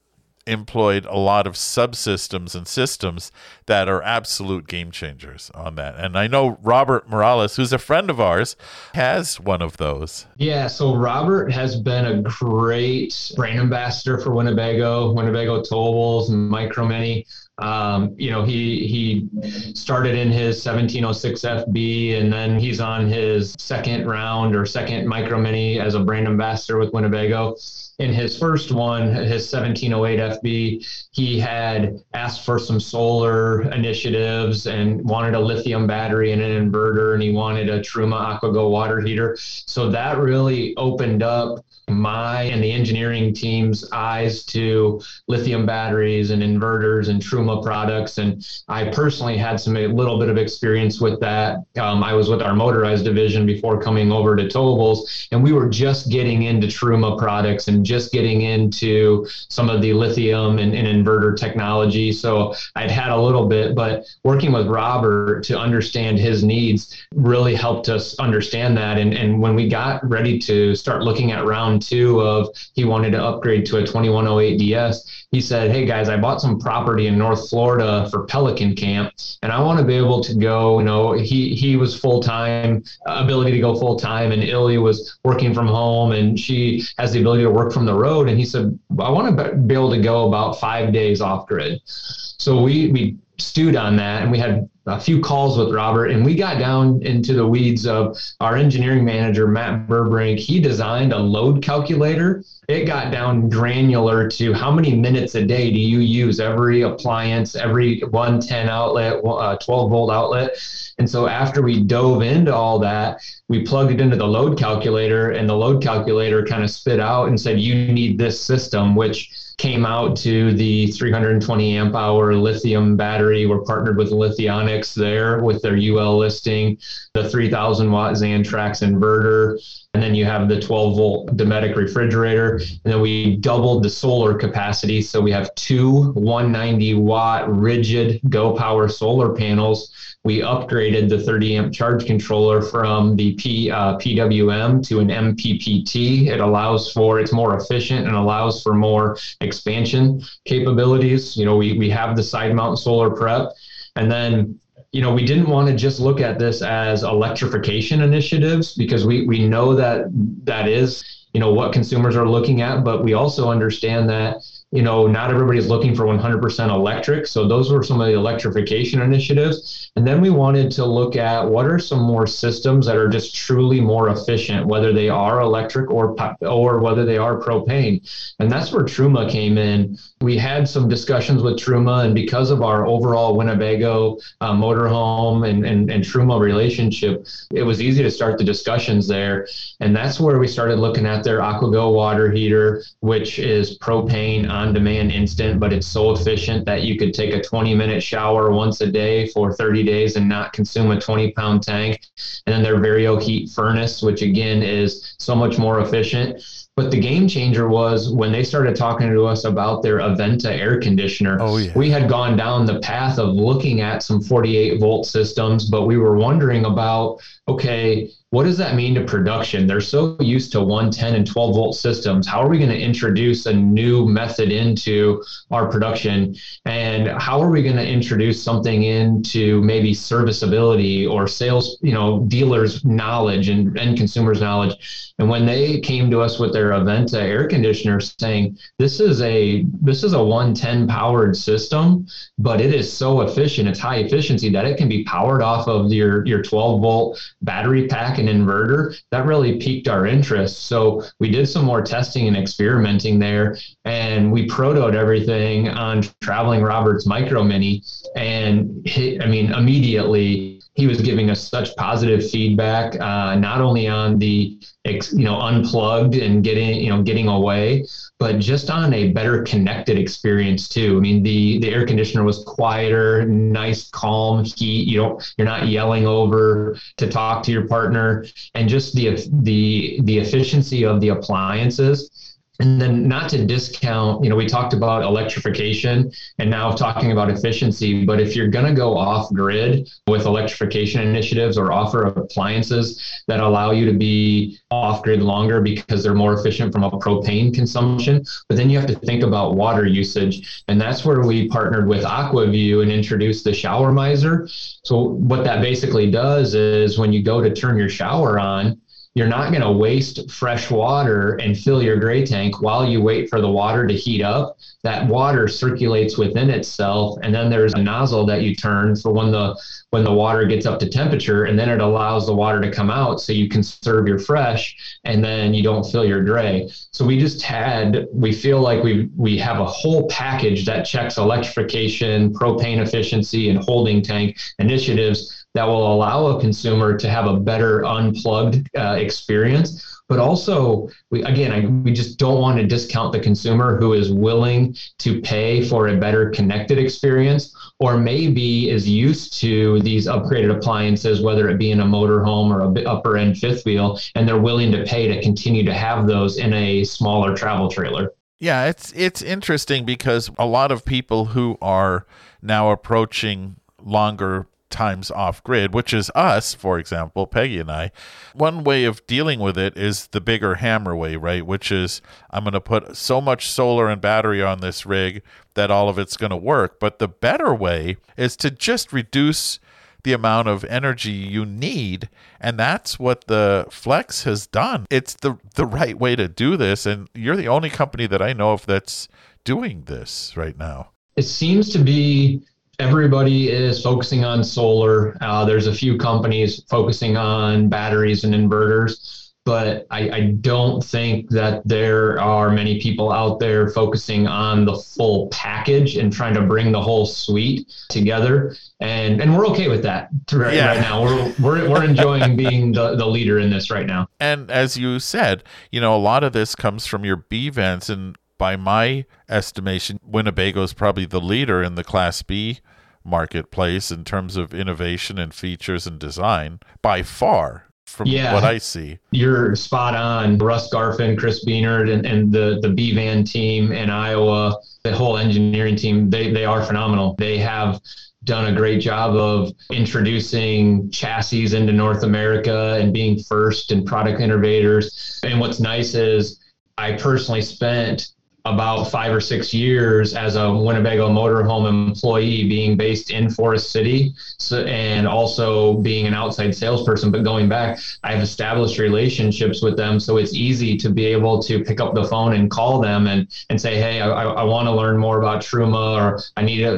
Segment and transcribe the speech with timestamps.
[0.47, 3.31] employed a lot of subsystems and systems
[3.65, 5.95] that are absolute game changers on that.
[5.95, 8.55] And I know Robert Morales, who's a friend of ours,
[8.93, 10.25] has one of those.
[10.37, 16.85] Yeah, so Robert has been a great brand ambassador for Winnebago, Winnebago Towables, and Micro
[16.85, 17.25] Mini.
[17.57, 23.55] Um, you know, he he started in his 1706 FB, and then he's on his
[23.57, 27.55] second round or second Micro Mini as a brand ambassador with Winnebago.
[27.97, 35.01] In his first one, his 1708 FB, he had asked for some solar initiatives and
[35.03, 39.37] wanted a lithium battery and an inverter, and he wanted a Truma AquaGo water heater.
[39.39, 46.41] So that really opened up my and the engineering team's eyes to lithium batteries and
[46.41, 48.17] inverters and Truma products.
[48.17, 51.59] And I personally had some a little bit of experience with that.
[51.77, 55.69] Um, I was with our motorized division before coming over to Towables, and we were
[55.69, 60.87] just getting into Truma products and just getting into some of the lithium and, and
[60.87, 62.11] inverter technology.
[62.11, 67.55] So I'd had a little bit, but working with Robert to understand his needs really
[67.55, 68.97] helped us understand that.
[68.97, 73.11] And, and when we got ready to start looking at round two of he wanted
[73.11, 77.17] to upgrade to a 2108 DS, he said, Hey guys, I bought some property in
[77.17, 80.79] North Florida for Pelican Camp, and I want to be able to go.
[80.79, 85.17] You know, he he was full time, ability to go full time, and Illy was
[85.25, 88.29] working from home, and she has the ability to work from the road.
[88.29, 91.81] And he said, I want to be able to go about five days off grid.
[91.85, 96.23] So we we stewed on that and we had a few calls with Robert and
[96.23, 101.17] we got down into the weeds of our engineering manager Matt Burbrink he designed a
[101.17, 106.39] load calculator it got down granular to how many minutes a day do you use
[106.39, 110.55] every appliance every 110 outlet uh, 12 volt outlet
[110.97, 115.31] and so after we dove into all that we plugged it into the load calculator
[115.31, 119.31] and the load calculator kind of spit out and said you need this system which
[119.57, 123.45] came out to the 320 amp hour lithium battery.
[123.45, 126.77] We're partnered with Lithionics there with their UL listing,
[127.13, 129.59] the 3000 watt Xantrex inverter.
[129.93, 132.57] And then you have the 12 volt Dometic refrigerator.
[132.57, 135.01] And then we doubled the solar capacity.
[135.01, 139.91] So we have two 190 watt rigid Go Power solar panels
[140.25, 146.27] we upgraded the 30 amp charge controller from the P, uh, PWM to an MPPT.
[146.27, 151.37] It allows for, it's more efficient and allows for more expansion capabilities.
[151.37, 153.51] You know, we, we have the side mount solar prep.
[153.95, 154.59] And then
[154.95, 159.27] you know, we didn't want to just look at this as electrification initiatives because we,
[159.27, 160.05] we know that
[160.45, 164.37] that is, you know, what consumers are looking at, but we also understand that
[164.75, 167.27] you know, not everybody's looking for 100% electric.
[167.27, 169.89] So those were some of the electrification initiatives.
[169.95, 173.33] And then we wanted to look at what are some more systems that are just
[173.33, 178.01] truly more efficient, whether they are electric or or whether they are propane.
[178.39, 179.97] And that's where Truma came in.
[180.19, 185.65] We had some discussions with Truma, and because of our overall Winnebago uh, motorhome and,
[185.65, 189.47] and, and Truma relationship, it was easy to start the discussions there.
[189.79, 194.64] And that's where we started looking at their AquaGo water heater, which is propane on
[194.73, 198.81] demand instant, but it's so efficient that you could take a 20 minute shower once
[198.81, 202.05] a day for 30 days and not consume a 20 pound tank.
[202.45, 206.43] And then their Vario heat furnace, which again is so much more efficient.
[206.75, 210.77] But the game changer was when they started talking to us about their Aventa air
[210.81, 211.37] conditioner.
[211.39, 211.71] Oh, yeah.
[211.73, 215.97] We had gone down the path of looking at some 48 volt systems, but we
[215.97, 219.65] were wondering about okay, what does that mean to production?
[219.65, 222.27] They're so used to 110 and 12 volt systems.
[222.27, 226.35] How are we going to introduce a new method into our production?
[226.65, 232.25] And how are we going to introduce something into maybe serviceability or sales, you know,
[232.27, 235.13] dealers' knowledge and, and consumers' knowledge?
[235.17, 239.63] And when they came to us with their Aventa air conditioner saying, this is a
[239.81, 242.05] this is a 110 powered system,
[242.37, 245.89] but it is so efficient, it's high efficiency that it can be powered off of
[245.93, 250.65] your, your 12 volt battery pack inverter, that really piqued our interest.
[250.67, 256.61] So we did some more testing and experimenting there, and we protoed everything on Traveling
[256.61, 257.83] Roberts Micro Mini.
[258.15, 263.87] And hit, I mean, immediately he was giving us such positive feedback, uh, not only
[263.87, 267.85] on the you know unplugged and getting you know getting away,
[268.19, 270.97] but just on a better connected experience too.
[270.97, 274.87] I mean, the the air conditioner was quieter, nice, calm heat.
[274.87, 280.01] You don't you're not yelling over to talk to your partner, and just the the
[280.03, 285.03] the efficiency of the appliances and then not to discount you know we talked about
[285.03, 290.25] electrification and now talking about efficiency but if you're going to go off grid with
[290.25, 296.13] electrification initiatives or offer appliances that allow you to be off grid longer because they're
[296.13, 300.63] more efficient from a propane consumption but then you have to think about water usage.
[300.67, 304.47] And that's where we partnered with aquaview and introduced the shower miser.
[304.83, 308.79] So what that basically does is when you go to turn your shower on
[309.15, 313.29] you're not going to waste fresh water and fill your gray tank while you wait
[313.29, 314.57] for the water to heat up.
[314.83, 319.31] That water circulates within itself, and then there's a nozzle that you turn for when
[319.31, 319.57] the
[319.91, 322.91] when the water gets up to temperature, and then it allows the water to come
[322.91, 324.75] out so you can serve your fresh,
[325.05, 326.69] and then you don't fill your gray.
[326.91, 331.17] So we just had we feel like we we have a whole package that checks
[331.17, 337.37] electrification, propane efficiency, and holding tank initiatives that will allow a consumer to have a
[337.37, 340.01] better unplugged uh, experience.
[340.07, 344.11] But also, we, again, I, we just don't want to discount the consumer who is
[344.11, 350.55] willing to pay for a better connected experience, or maybe is used to these upgraded
[350.55, 354.39] appliances, whether it be in a motorhome or a upper end fifth wheel, and they're
[354.39, 358.11] willing to pay to continue to have those in a smaller travel trailer.
[358.37, 362.05] Yeah, it's it's interesting because a lot of people who are
[362.43, 367.91] now approaching longer times off grid, which is us, for example, Peggy and I.
[368.33, 371.45] One way of dealing with it is the bigger hammer way, right?
[371.45, 375.71] Which is I'm going to put so much solar and battery on this rig that
[375.71, 376.77] all of it's going to work.
[376.77, 379.59] But the better way is to just reduce
[380.03, 382.09] the amount of energy you need
[382.39, 386.85] and that's what the flex has done it's the the right way to do this
[386.85, 389.07] and you're the only company that i know of that's
[389.43, 392.39] doing this right now it seems to be
[392.79, 395.17] everybody is focusing on solar.
[395.21, 401.29] Uh, there's a few companies focusing on batteries and inverters, but I, I, don't think
[401.29, 406.41] that there are many people out there focusing on the full package and trying to
[406.41, 408.55] bring the whole suite together.
[408.79, 410.67] And and we're okay with that right, yeah.
[410.69, 411.03] right now.
[411.03, 414.07] We're, we're, we're enjoying being the, the leader in this right now.
[414.19, 417.87] And as you said, you know, a lot of this comes from your B vans
[417.87, 422.59] and by my estimation, Winnebago is probably the leader in the Class B
[423.03, 428.57] marketplace in terms of innovation and features and design by far from yeah, what I
[428.57, 428.97] see.
[429.11, 430.37] You're spot on.
[430.39, 435.75] Russ Garfin, Chris Beanard, and, and the, the B-Van team in Iowa, the whole engineering
[435.75, 437.15] team, they, they are phenomenal.
[437.17, 437.79] They have
[438.23, 444.19] done a great job of introducing chassis into North America and being first and product
[444.19, 445.19] innovators.
[445.23, 446.43] And what's nice is
[446.77, 448.09] I personally spent
[448.45, 454.13] about five or six years as a Winnebago motorhome employee, being based in Forest City,
[454.37, 457.11] so, and also being an outside salesperson.
[457.11, 461.63] But going back, I've established relationships with them, so it's easy to be able to
[461.63, 464.71] pick up the phone and call them and and say, hey, I, I want to
[464.71, 466.75] learn more about Truma, or I need a,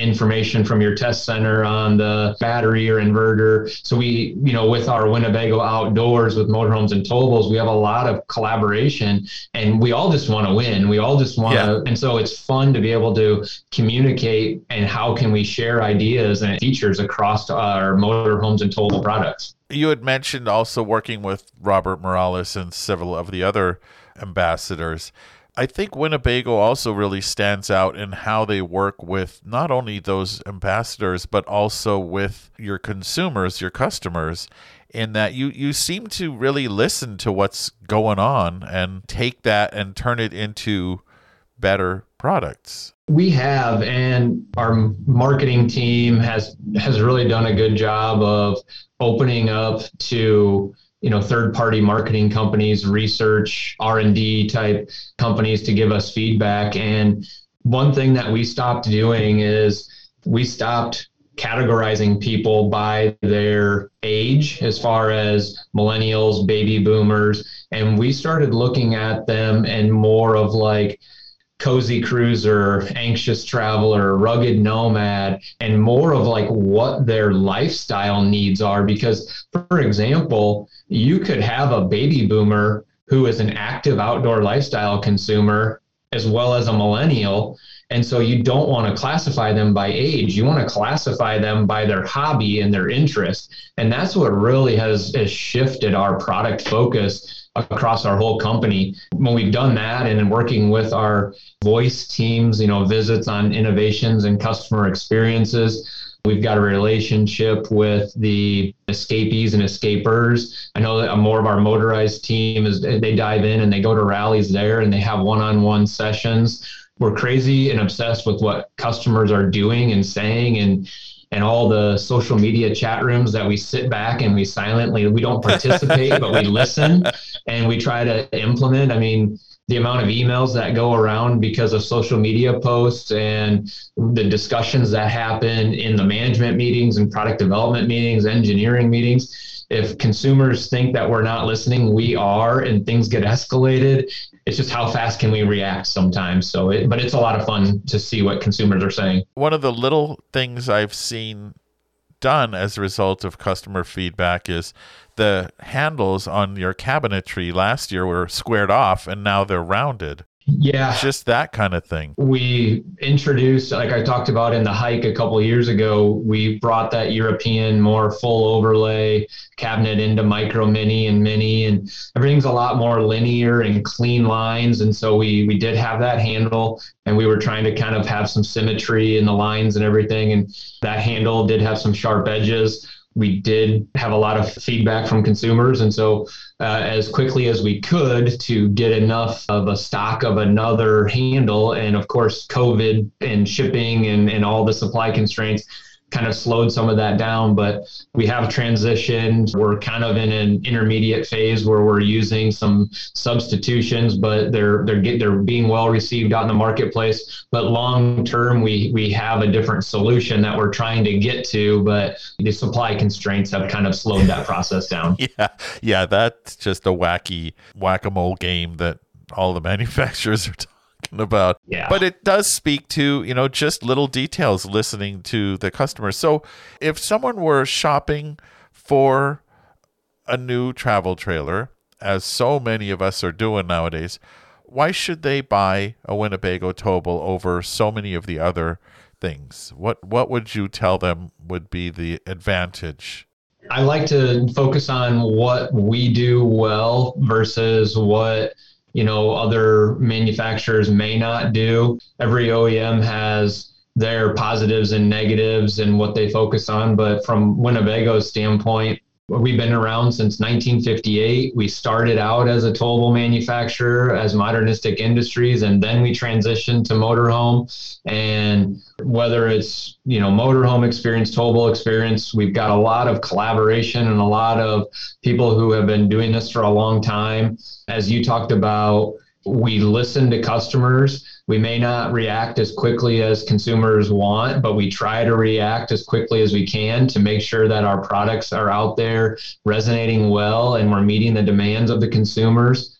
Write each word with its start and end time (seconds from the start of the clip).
information 0.00 0.64
from 0.64 0.80
your 0.80 0.94
test 0.94 1.24
center 1.24 1.64
on 1.64 1.96
the 1.96 2.36
battery 2.38 2.88
or 2.88 3.00
inverter. 3.00 3.68
So 3.86 3.96
we, 3.96 4.36
you 4.42 4.52
know, 4.52 4.68
with 4.68 4.88
our 4.88 5.08
Winnebago 5.08 5.60
outdoors 5.60 6.36
with 6.36 6.48
motorhomes 6.48 6.92
and 6.92 7.04
towables, 7.04 7.50
we 7.50 7.56
have 7.56 7.66
a 7.66 7.72
lot 7.72 8.06
of 8.06 8.26
collaboration, 8.28 9.26
and 9.54 9.80
we 9.80 9.92
all 9.92 10.12
just 10.12 10.28
want 10.28 10.46
to 10.46 10.54
win. 10.54 10.88
We 10.88 10.98
all 10.98 11.07
all 11.08 11.18
just 11.18 11.38
want 11.38 11.58
to, 11.58 11.60
yeah. 11.60 11.82
and 11.86 11.98
so 11.98 12.18
it's 12.18 12.38
fun 12.38 12.74
to 12.74 12.80
be 12.80 12.92
able 12.92 13.14
to 13.14 13.44
communicate 13.72 14.62
and 14.68 14.84
how 14.86 15.14
can 15.14 15.32
we 15.32 15.42
share 15.42 15.82
ideas 15.82 16.42
and 16.42 16.58
features 16.60 17.00
across 17.00 17.48
our 17.50 17.94
motorhomes 17.94 18.60
and 18.60 18.70
towable 18.70 19.02
products. 19.02 19.54
You 19.70 19.88
had 19.88 20.04
mentioned 20.04 20.48
also 20.48 20.82
working 20.82 21.22
with 21.22 21.50
Robert 21.60 22.00
Morales 22.00 22.56
and 22.56 22.72
several 22.74 23.16
of 23.16 23.30
the 23.30 23.42
other 23.42 23.80
ambassadors. 24.20 25.12
I 25.56 25.66
think 25.66 25.96
Winnebago 25.96 26.54
also 26.54 26.92
really 26.92 27.20
stands 27.20 27.68
out 27.68 27.96
in 27.96 28.12
how 28.12 28.44
they 28.44 28.62
work 28.62 29.02
with 29.02 29.40
not 29.44 29.72
only 29.72 29.98
those 29.98 30.40
ambassadors, 30.46 31.26
but 31.26 31.44
also 31.46 31.98
with 31.98 32.50
your 32.58 32.78
consumers, 32.78 33.60
your 33.60 33.70
customers, 33.70 34.46
in 34.90 35.12
that 35.12 35.34
you, 35.34 35.48
you 35.48 35.72
seem 35.72 36.06
to 36.08 36.34
really 36.34 36.68
listen 36.68 37.18
to 37.18 37.32
what's 37.32 37.70
going 37.86 38.18
on 38.18 38.62
and 38.62 39.06
take 39.06 39.42
that 39.42 39.74
and 39.74 39.94
turn 39.94 40.18
it 40.18 40.32
into 40.32 41.02
better 41.58 42.04
products. 42.18 42.94
We 43.08 43.30
have, 43.30 43.82
and 43.82 44.46
our 44.56 44.74
marketing 45.06 45.68
team 45.68 46.18
has 46.18 46.56
has 46.76 47.00
really 47.00 47.26
done 47.26 47.46
a 47.46 47.54
good 47.54 47.76
job 47.76 48.22
of 48.22 48.58
opening 49.00 49.48
up 49.48 49.82
to 49.98 50.74
you 51.00 51.10
know 51.10 51.22
third 51.22 51.54
party 51.54 51.80
marketing 51.80 52.28
companies 52.28 52.84
research 52.84 53.76
r&d 53.78 54.48
type 54.48 54.90
companies 55.16 55.62
to 55.62 55.72
give 55.72 55.92
us 55.92 56.12
feedback 56.12 56.74
and 56.74 57.24
one 57.62 57.92
thing 57.92 58.14
that 58.14 58.32
we 58.32 58.42
stopped 58.42 58.90
doing 58.90 59.40
is 59.40 59.88
we 60.24 60.44
stopped 60.44 61.08
categorizing 61.38 62.20
people 62.20 62.68
by 62.68 63.16
their 63.22 63.90
age 64.02 64.60
as 64.62 64.78
far 64.78 65.10
as 65.10 65.58
millennials 65.74 66.46
baby 66.46 66.78
boomers 66.78 67.66
and 67.70 67.98
we 67.98 68.12
started 68.12 68.54
looking 68.54 68.94
at 68.94 69.26
them 69.26 69.64
and 69.64 69.92
more 69.92 70.36
of 70.36 70.52
like 70.52 70.98
cozy 71.58 72.00
cruiser, 72.00 72.82
anxious 72.94 73.44
traveler, 73.44 74.16
rugged 74.16 74.60
nomad, 74.60 75.40
and 75.60 75.80
more 75.80 76.14
of 76.14 76.26
like 76.26 76.48
what 76.48 77.04
their 77.04 77.32
lifestyle 77.32 78.22
needs 78.22 78.62
are. 78.62 78.84
Because, 78.84 79.46
for 79.52 79.80
example, 79.80 80.68
you 80.86 81.18
could 81.18 81.40
have 81.40 81.72
a 81.72 81.84
baby 81.84 82.26
boomer 82.26 82.84
who 83.08 83.26
is 83.26 83.40
an 83.40 83.50
active 83.50 83.98
outdoor 83.98 84.42
lifestyle 84.42 85.00
consumer 85.00 85.80
as 86.12 86.26
well 86.26 86.54
as 86.54 86.68
a 86.68 86.72
millennial. 86.72 87.58
And 87.90 88.04
so 88.04 88.20
you 88.20 88.42
don't 88.42 88.68
want 88.68 88.86
to 88.86 89.00
classify 89.00 89.52
them 89.52 89.72
by 89.72 89.86
age. 89.86 90.36
You 90.36 90.44
want 90.44 90.60
to 90.60 90.72
classify 90.72 91.38
them 91.38 91.66
by 91.66 91.86
their 91.86 92.04
hobby 92.04 92.60
and 92.60 92.72
their 92.72 92.90
interest. 92.90 93.54
And 93.78 93.90
that's 93.90 94.14
what 94.14 94.30
really 94.30 94.76
has, 94.76 95.14
has 95.14 95.30
shifted 95.30 95.94
our 95.94 96.18
product 96.18 96.68
focus 96.68 97.48
across 97.56 98.04
our 98.04 98.18
whole 98.18 98.38
company. 98.38 98.94
When 99.14 99.34
we've 99.34 99.52
done 99.52 99.74
that 99.76 100.06
and 100.06 100.30
working 100.30 100.68
with 100.68 100.92
our 100.92 101.34
voice 101.64 102.06
teams, 102.06 102.60
you 102.60 102.66
know, 102.66 102.84
visits 102.84 103.26
on 103.26 103.52
innovations 103.52 104.24
and 104.24 104.38
customer 104.38 104.88
experiences, 104.88 106.08
We've 106.24 106.42
got 106.42 106.58
a 106.58 106.60
relationship 106.60 107.70
with 107.70 108.12
the 108.14 108.74
escapees 108.88 109.54
and 109.54 109.62
escapers. 109.62 110.68
I 110.74 110.80
know 110.80 111.00
that 111.00 111.16
more 111.16 111.40
of 111.40 111.46
our 111.46 111.58
motorized 111.58 112.22
team 112.24 112.66
is 112.66 112.82
they 112.82 113.16
dive 113.16 113.44
in 113.44 113.60
and 113.60 113.72
they 113.72 113.80
go 113.80 113.94
to 113.94 114.04
rallies 114.04 114.52
there 114.52 114.80
and 114.80 114.92
they 114.92 115.00
have 115.00 115.20
one-on-one 115.20 115.86
sessions. 115.86 116.68
We're 116.98 117.14
crazy 117.14 117.70
and 117.70 117.80
obsessed 117.80 118.26
with 118.26 118.42
what 118.42 118.70
customers 118.76 119.30
are 119.30 119.46
doing 119.46 119.92
and 119.92 120.04
saying 120.04 120.58
and 120.58 120.90
and 121.30 121.44
all 121.44 121.68
the 121.68 121.98
social 121.98 122.38
media 122.38 122.74
chat 122.74 123.04
rooms 123.04 123.32
that 123.32 123.46
we 123.46 123.56
sit 123.56 123.90
back 123.90 124.22
and 124.22 124.34
we 124.34 124.44
silently 124.44 125.06
we 125.06 125.20
don't 125.20 125.42
participate 125.42 126.18
but 126.20 126.32
we 126.32 126.42
listen 126.60 127.04
and 127.46 127.68
we 127.68 127.78
try 127.78 128.04
to 128.04 128.28
implement. 128.38 128.90
I 128.90 128.98
mean 128.98 129.38
the 129.68 129.76
amount 129.76 130.02
of 130.02 130.08
emails 130.08 130.54
that 130.54 130.74
go 130.74 130.94
around 130.94 131.40
because 131.40 131.72
of 131.72 131.82
social 131.82 132.18
media 132.18 132.58
posts 132.58 133.10
and 133.12 133.72
the 133.96 134.24
discussions 134.24 134.90
that 134.90 135.10
happen 135.10 135.74
in 135.74 135.96
the 135.96 136.04
management 136.04 136.56
meetings 136.56 136.96
and 136.96 137.10
product 137.10 137.38
development 137.38 137.86
meetings 137.86 138.26
engineering 138.26 138.90
meetings 138.90 139.66
if 139.70 139.98
consumers 139.98 140.70
think 140.70 140.94
that 140.94 141.08
we're 141.08 141.22
not 141.22 141.44
listening 141.46 141.92
we 141.92 142.16
are 142.16 142.60
and 142.60 142.86
things 142.86 143.06
get 143.08 143.22
escalated 143.22 144.10
it's 144.48 144.56
just 144.56 144.70
how 144.70 144.90
fast 144.90 145.20
can 145.20 145.30
we 145.30 145.42
react 145.42 145.86
sometimes. 145.86 146.50
So, 146.50 146.70
it, 146.70 146.88
but 146.88 147.00
it's 147.00 147.12
a 147.12 147.20
lot 147.20 147.38
of 147.38 147.44
fun 147.44 147.82
to 147.82 147.98
see 147.98 148.22
what 148.22 148.40
consumers 148.40 148.82
are 148.82 148.90
saying. 148.90 149.24
One 149.34 149.52
of 149.52 149.60
the 149.60 149.70
little 149.70 150.24
things 150.32 150.70
I've 150.70 150.94
seen 150.94 151.52
done 152.20 152.54
as 152.54 152.78
a 152.78 152.80
result 152.80 153.24
of 153.24 153.36
customer 153.36 153.84
feedback 153.84 154.48
is 154.48 154.72
the 155.18 155.50
handles 155.60 156.26
on 156.26 156.56
your 156.56 156.72
cabinetry 156.72 157.52
last 157.52 157.92
year 157.92 158.06
were 158.06 158.26
squared 158.28 158.70
off 158.70 159.06
and 159.06 159.22
now 159.22 159.44
they're 159.44 159.62
rounded. 159.62 160.24
Yeah. 160.50 160.96
Just 160.96 161.26
that 161.26 161.52
kind 161.52 161.74
of 161.74 161.84
thing. 161.84 162.14
We 162.16 162.82
introduced, 163.00 163.70
like 163.70 163.92
I 163.92 164.02
talked 164.02 164.30
about 164.30 164.54
in 164.54 164.64
the 164.64 164.72
hike 164.72 165.04
a 165.04 165.12
couple 165.12 165.40
years 165.42 165.68
ago, 165.68 166.12
we 166.24 166.58
brought 166.58 166.90
that 166.92 167.12
European 167.12 167.82
more 167.82 168.10
full 168.12 168.54
overlay 168.54 169.26
cabinet 169.58 169.98
into 170.00 170.22
micro 170.22 170.64
mini 170.64 171.06
and 171.06 171.22
mini, 171.22 171.66
and 171.66 171.90
everything's 172.16 172.46
a 172.46 172.52
lot 172.52 172.78
more 172.78 173.02
linear 173.02 173.60
and 173.60 173.84
clean 173.84 174.24
lines. 174.24 174.80
And 174.80 174.96
so 174.96 175.16
we, 175.16 175.46
we 175.46 175.58
did 175.58 175.76
have 175.76 176.00
that 176.00 176.18
handle, 176.18 176.80
and 177.04 177.14
we 177.14 177.26
were 177.26 177.36
trying 177.36 177.64
to 177.64 177.74
kind 177.74 177.94
of 177.94 178.06
have 178.06 178.30
some 178.30 178.42
symmetry 178.42 179.18
in 179.18 179.26
the 179.26 179.34
lines 179.34 179.76
and 179.76 179.84
everything. 179.84 180.32
And 180.32 180.48
that 180.80 181.00
handle 181.00 181.46
did 181.46 181.60
have 181.60 181.78
some 181.78 181.92
sharp 181.92 182.26
edges 182.26 182.88
we 183.18 183.40
did 183.40 183.88
have 183.96 184.12
a 184.12 184.16
lot 184.16 184.36
of 184.36 184.50
feedback 184.52 185.08
from 185.08 185.24
consumers. 185.24 185.80
And 185.80 185.92
so, 185.92 186.28
uh, 186.60 186.82
as 186.84 187.08
quickly 187.08 187.48
as 187.48 187.62
we 187.62 187.80
could 187.80 188.40
to 188.40 188.68
get 188.70 188.92
enough 188.92 189.44
of 189.48 189.66
a 189.66 189.76
stock 189.76 190.22
of 190.22 190.38
another 190.38 191.06
handle, 191.06 191.72
and 191.72 191.96
of 191.96 192.06
course, 192.06 192.46
COVID 192.46 193.10
and 193.20 193.48
shipping 193.48 194.06
and, 194.06 194.30
and 194.30 194.44
all 194.44 194.64
the 194.64 194.72
supply 194.72 195.10
constraints 195.10 195.64
kind 196.10 196.26
of 196.26 196.34
slowed 196.34 196.72
some 196.72 196.88
of 196.88 196.96
that 196.96 197.18
down, 197.18 197.54
but 197.54 197.84
we 198.14 198.26
have 198.26 198.48
transitioned. 198.48 199.54
We're 199.54 199.78
kind 199.78 200.04
of 200.04 200.16
in 200.16 200.32
an 200.32 200.64
intermediate 200.64 201.26
phase 201.26 201.66
where 201.66 201.84
we're 201.84 202.00
using 202.00 202.50
some 202.50 202.88
substitutions, 202.92 204.16
but 204.16 204.50
they're 204.50 204.84
they're 204.84 205.00
get, 205.00 205.18
they're 205.18 205.36
being 205.36 205.68
well 205.68 205.88
received 205.88 206.32
out 206.32 206.42
in 206.42 206.48
the 206.48 206.54
marketplace. 206.54 207.46
But 207.50 207.64
long 207.64 208.24
term, 208.24 208.62
we 208.62 208.90
we 208.94 209.10
have 209.10 209.42
a 209.42 209.46
different 209.46 209.84
solution 209.84 210.40
that 210.42 210.56
we're 210.56 210.70
trying 210.70 211.04
to 211.04 211.18
get 211.18 211.44
to, 211.48 211.82
but 211.84 212.18
the 212.38 212.52
supply 212.52 212.94
constraints 212.94 213.50
have 213.50 213.70
kind 213.70 213.86
of 213.86 213.94
slowed 213.94 214.26
that 214.26 214.46
process 214.46 214.86
down. 214.86 215.16
Yeah, 215.38 215.48
yeah, 215.82 216.06
that's 216.06 216.56
just 216.56 216.86
a 216.86 216.90
wacky 216.90 217.52
whack 217.76 218.04
a 218.04 218.10
mole 218.10 218.34
game 218.36 218.76
that 218.76 218.98
all 219.32 219.52
the 219.52 219.60
manufacturers 219.72 220.48
are 220.48 220.54
talking 221.10 221.22
about. 221.22 221.60
Yeah. 221.66 221.88
But 221.88 222.02
it 222.02 222.24
does 222.24 222.52
speak 222.52 222.88
to, 222.88 223.22
you 223.22 223.34
know, 223.34 223.48
just 223.48 223.82
little 223.82 224.06
details 224.06 224.66
listening 224.66 225.22
to 225.24 225.56
the 225.56 225.70
customer. 225.70 226.12
So 226.12 226.42
if 226.80 226.98
someone 226.98 227.36
were 227.36 227.64
shopping 227.64 228.38
for 228.72 229.42
a 230.26 230.36
new 230.36 230.72
travel 230.72 231.16
trailer, 231.16 231.70
as 232.00 232.24
so 232.24 232.60
many 232.60 232.90
of 232.90 233.02
us 233.02 233.24
are 233.24 233.32
doing 233.32 233.66
nowadays, 233.66 234.18
why 234.64 234.90
should 234.90 235.22
they 235.22 235.40
buy 235.40 235.96
a 236.04 236.14
Winnebago 236.14 236.72
Towable 236.72 237.20
over 237.22 237.62
so 237.62 237.90
many 237.90 238.14
of 238.14 238.26
the 238.26 238.38
other 238.38 238.78
things? 239.20 239.72
What 239.76 240.04
what 240.04 240.30
would 240.30 240.54
you 240.54 240.68
tell 240.68 240.98
them 240.98 241.32
would 241.44 241.70
be 241.70 241.90
the 241.90 242.20
advantage? 242.26 243.26
I 243.70 243.82
like 243.82 244.06
to 244.06 244.46
focus 244.54 244.88
on 244.88 245.22
what 245.22 245.72
we 245.74 246.12
do 246.12 246.44
well 246.44 247.14
versus 247.18 247.96
what 247.98 248.54
you 248.92 249.04
know 249.04 249.30
other 249.30 249.94
manufacturers 249.96 250.90
may 250.90 251.18
not 251.18 251.52
do. 251.52 251.98
Every 252.18 252.48
OEM 252.48 253.02
has 253.02 253.72
their 253.96 254.34
positives 254.34 254.92
and 254.92 255.10
negatives 255.10 255.80
and 255.80 255.98
what 255.98 256.14
they 256.14 256.30
focus 256.30 256.68
on, 256.68 256.94
but 256.94 257.24
from 257.24 257.58
Winnebago's 257.58 258.28
standpoint, 258.28 259.00
We've 259.30 259.58
been 259.58 259.74
around 259.74 260.12
since 260.12 260.40
1958. 260.40 261.54
We 261.54 261.68
started 261.68 262.16
out 262.16 262.48
as 262.48 262.64
a 262.64 262.72
towable 262.72 263.12
manufacturer, 263.12 264.16
as 264.16 264.34
Modernistic 264.34 265.00
Industries, 265.00 265.60
and 265.60 265.82
then 265.82 266.00
we 266.00 266.12
transitioned 266.12 266.86
to 266.86 266.94
motorhome. 266.94 267.68
And 268.06 268.80
whether 269.02 269.48
it's 269.48 269.98
you 270.06 270.18
know 270.18 270.30
motorhome 270.30 270.86
experience, 270.86 271.36
towable 271.36 271.68
experience, 271.68 272.32
we've 272.32 272.54
got 272.54 272.70
a 272.70 272.74
lot 272.74 273.06
of 273.06 273.20
collaboration 273.20 274.08
and 274.08 274.18
a 274.18 274.24
lot 274.24 274.60
of 274.60 274.86
people 275.22 275.58
who 275.58 275.72
have 275.72 275.86
been 275.86 276.08
doing 276.08 276.32
this 276.32 276.50
for 276.50 276.62
a 276.62 276.70
long 276.70 277.02
time. 277.02 277.58
As 277.86 278.10
you 278.10 278.24
talked 278.24 278.50
about, 278.50 279.12
we 279.44 279.78
listen 279.78 280.30
to 280.30 280.40
customers. 280.40 281.37
We 281.48 281.56
may 281.56 281.78
not 281.78 282.12
react 282.12 282.58
as 282.58 282.72
quickly 282.72 283.22
as 283.22 283.42
consumers 283.42 284.12
want, 284.12 284.60
but 284.60 284.74
we 284.74 284.90
try 284.90 285.24
to 285.24 285.34
react 285.34 285.90
as 285.92 286.04
quickly 286.04 286.42
as 286.42 286.52
we 286.52 286.66
can 286.66 287.08
to 287.08 287.18
make 287.18 287.40
sure 287.40 287.66
that 287.66 287.84
our 287.84 288.02
products 288.02 288.52
are 288.52 288.68
out 288.68 288.98
there 288.98 289.38
resonating 289.64 290.28
well 290.28 290.74
and 290.74 290.90
we're 290.90 291.00
meeting 291.00 291.32
the 291.32 291.42
demands 291.42 291.90
of 291.90 292.02
the 292.02 292.08
consumers. 292.08 292.98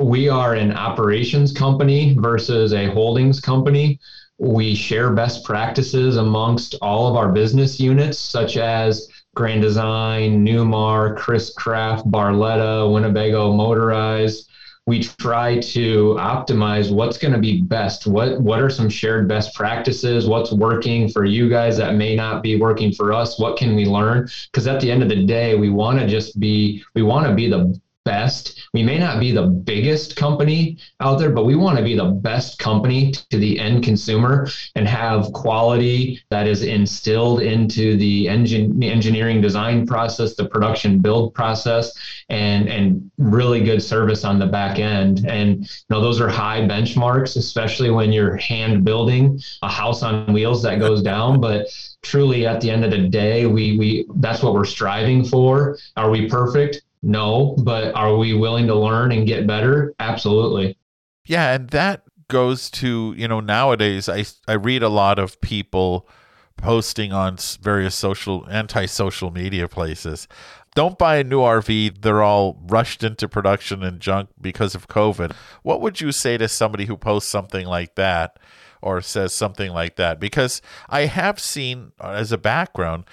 We 0.00 0.28
are 0.28 0.54
an 0.54 0.72
operations 0.72 1.52
company 1.52 2.16
versus 2.18 2.72
a 2.72 2.90
holdings 2.90 3.38
company. 3.38 4.00
We 4.38 4.74
share 4.74 5.12
best 5.12 5.44
practices 5.44 6.16
amongst 6.16 6.74
all 6.82 7.06
of 7.06 7.14
our 7.14 7.30
business 7.30 7.78
units, 7.78 8.18
such 8.18 8.56
as 8.56 9.06
Grand 9.36 9.62
Design, 9.62 10.44
Newmar, 10.44 11.16
Chris 11.16 11.54
Craft, 11.54 12.10
Barletta, 12.10 12.92
Winnebago 12.92 13.52
Motorized 13.52 14.50
we 14.86 15.02
try 15.02 15.58
to 15.60 16.14
optimize 16.18 16.92
what's 16.92 17.16
going 17.16 17.32
to 17.32 17.40
be 17.40 17.62
best. 17.62 18.06
What 18.06 18.40
what 18.40 18.60
are 18.60 18.68
some 18.68 18.90
shared 18.90 19.26
best 19.28 19.54
practices? 19.54 20.26
What's 20.26 20.52
working 20.52 21.08
for 21.08 21.24
you 21.24 21.48
guys 21.48 21.78
that 21.78 21.94
may 21.94 22.14
not 22.14 22.42
be 22.42 22.60
working 22.60 22.92
for 22.92 23.12
us? 23.12 23.38
What 23.38 23.56
can 23.56 23.74
we 23.74 23.86
learn? 23.86 24.28
Because 24.52 24.66
at 24.66 24.80
the 24.80 24.90
end 24.90 25.02
of 25.02 25.08
the 25.08 25.24
day 25.24 25.54
we 25.54 25.70
want 25.70 25.98
to 26.00 26.06
just 26.06 26.38
be 26.38 26.84
we 26.94 27.02
want 27.02 27.26
to 27.26 27.34
be 27.34 27.48
the 27.48 27.78
best. 28.04 28.60
We 28.72 28.82
may 28.82 28.98
not 28.98 29.18
be 29.18 29.32
the 29.32 29.46
biggest 29.46 30.16
company 30.16 30.78
out 31.00 31.18
there, 31.18 31.30
but 31.30 31.44
we 31.44 31.56
want 31.56 31.78
to 31.78 31.84
be 31.84 31.96
the 31.96 32.04
best 32.04 32.58
company 32.58 33.12
to 33.12 33.38
the 33.38 33.58
end 33.58 33.82
consumer 33.82 34.48
and 34.74 34.86
have 34.86 35.32
quality 35.32 36.22
that 36.30 36.46
is 36.46 36.62
instilled 36.62 37.40
into 37.40 37.96
the 37.96 38.28
engine 38.28 38.82
engineering 38.82 39.40
design 39.40 39.86
process, 39.86 40.34
the 40.34 40.48
production 40.48 40.98
build 40.98 41.34
process, 41.34 41.92
and 42.28 42.68
and 42.68 43.10
really 43.18 43.62
good 43.62 43.82
service 43.82 44.24
on 44.24 44.38
the 44.38 44.46
back 44.46 44.78
end. 44.78 45.26
And 45.26 45.60
you 45.60 45.68
know 45.90 46.00
those 46.00 46.20
are 46.20 46.28
high 46.28 46.60
benchmarks, 46.60 47.36
especially 47.36 47.90
when 47.90 48.12
you're 48.12 48.36
hand 48.36 48.84
building 48.84 49.40
a 49.62 49.68
house 49.68 50.02
on 50.02 50.32
wheels 50.32 50.62
that 50.62 50.78
goes 50.78 51.02
down. 51.02 51.40
But 51.40 51.68
truly, 52.02 52.46
at 52.46 52.60
the 52.60 52.70
end 52.70 52.84
of 52.84 52.90
the 52.90 53.08
day, 53.08 53.46
we 53.46 53.78
we 53.78 54.06
that's 54.16 54.42
what 54.42 54.52
we're 54.54 54.64
striving 54.64 55.24
for. 55.24 55.78
Are 55.96 56.10
we 56.10 56.28
perfect? 56.28 56.82
No, 57.04 57.54
but 57.62 57.94
are 57.94 58.16
we 58.16 58.32
willing 58.32 58.66
to 58.66 58.74
learn 58.74 59.12
and 59.12 59.26
get 59.26 59.46
better? 59.46 59.94
Absolutely. 59.98 60.78
Yeah, 61.26 61.52
and 61.52 61.68
that 61.70 62.02
goes 62.28 62.70
to, 62.70 63.14
you 63.16 63.28
know, 63.28 63.40
nowadays 63.40 64.08
I 64.08 64.24
I 64.48 64.54
read 64.54 64.82
a 64.82 64.88
lot 64.88 65.18
of 65.18 65.40
people 65.42 66.08
posting 66.56 67.12
on 67.12 67.36
various 67.60 67.94
social 67.94 68.46
anti-social 68.48 69.30
media 69.30 69.68
places. 69.68 70.26
Don't 70.74 70.98
buy 70.98 71.16
a 71.16 71.24
new 71.24 71.40
RV. 71.40 72.00
They're 72.00 72.22
all 72.22 72.58
rushed 72.66 73.04
into 73.04 73.28
production 73.28 73.82
and 73.82 74.00
junk 74.00 74.30
because 74.40 74.74
of 74.74 74.88
COVID. 74.88 75.32
What 75.62 75.82
would 75.82 76.00
you 76.00 76.10
say 76.10 76.38
to 76.38 76.48
somebody 76.48 76.86
who 76.86 76.96
posts 76.96 77.30
something 77.30 77.66
like 77.66 77.96
that 77.96 78.38
or 78.82 79.00
says 79.02 79.34
something 79.34 79.72
like 79.72 79.96
that? 79.96 80.18
Because 80.18 80.62
I 80.88 81.02
have 81.02 81.38
seen 81.38 81.92
uh, 82.00 82.10
as 82.10 82.32
a 82.32 82.38
background 82.38 83.04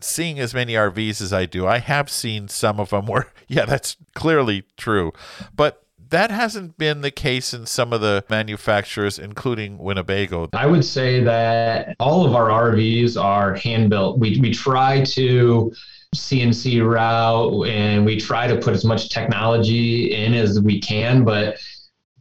seeing 0.00 0.38
as 0.38 0.54
many 0.54 0.74
RVs 0.74 1.20
as 1.20 1.32
I 1.32 1.46
do, 1.46 1.66
I 1.66 1.78
have 1.78 2.10
seen 2.10 2.48
some 2.48 2.80
of 2.80 2.90
them 2.90 3.06
where, 3.06 3.28
yeah, 3.48 3.64
that's 3.64 3.96
clearly 4.14 4.64
true. 4.76 5.12
But 5.54 5.82
that 6.10 6.30
hasn't 6.30 6.78
been 6.78 7.02
the 7.02 7.10
case 7.10 7.52
in 7.52 7.66
some 7.66 7.92
of 7.92 8.00
the 8.00 8.24
manufacturers, 8.30 9.18
including 9.18 9.78
Winnebago. 9.78 10.48
I 10.52 10.66
would 10.66 10.84
say 10.84 11.22
that 11.24 11.96
all 12.00 12.24
of 12.24 12.34
our 12.34 12.48
RVs 12.72 13.22
are 13.22 13.54
hand 13.54 13.90
built. 13.90 14.18
We, 14.18 14.38
we 14.40 14.52
try 14.52 15.04
to 15.04 15.72
CNC 16.14 16.88
route 16.88 17.68
and 17.68 18.06
we 18.06 18.18
try 18.18 18.46
to 18.46 18.56
put 18.56 18.74
as 18.74 18.84
much 18.84 19.10
technology 19.10 20.14
in 20.14 20.32
as 20.32 20.60
we 20.60 20.80
can, 20.80 21.24
but 21.24 21.58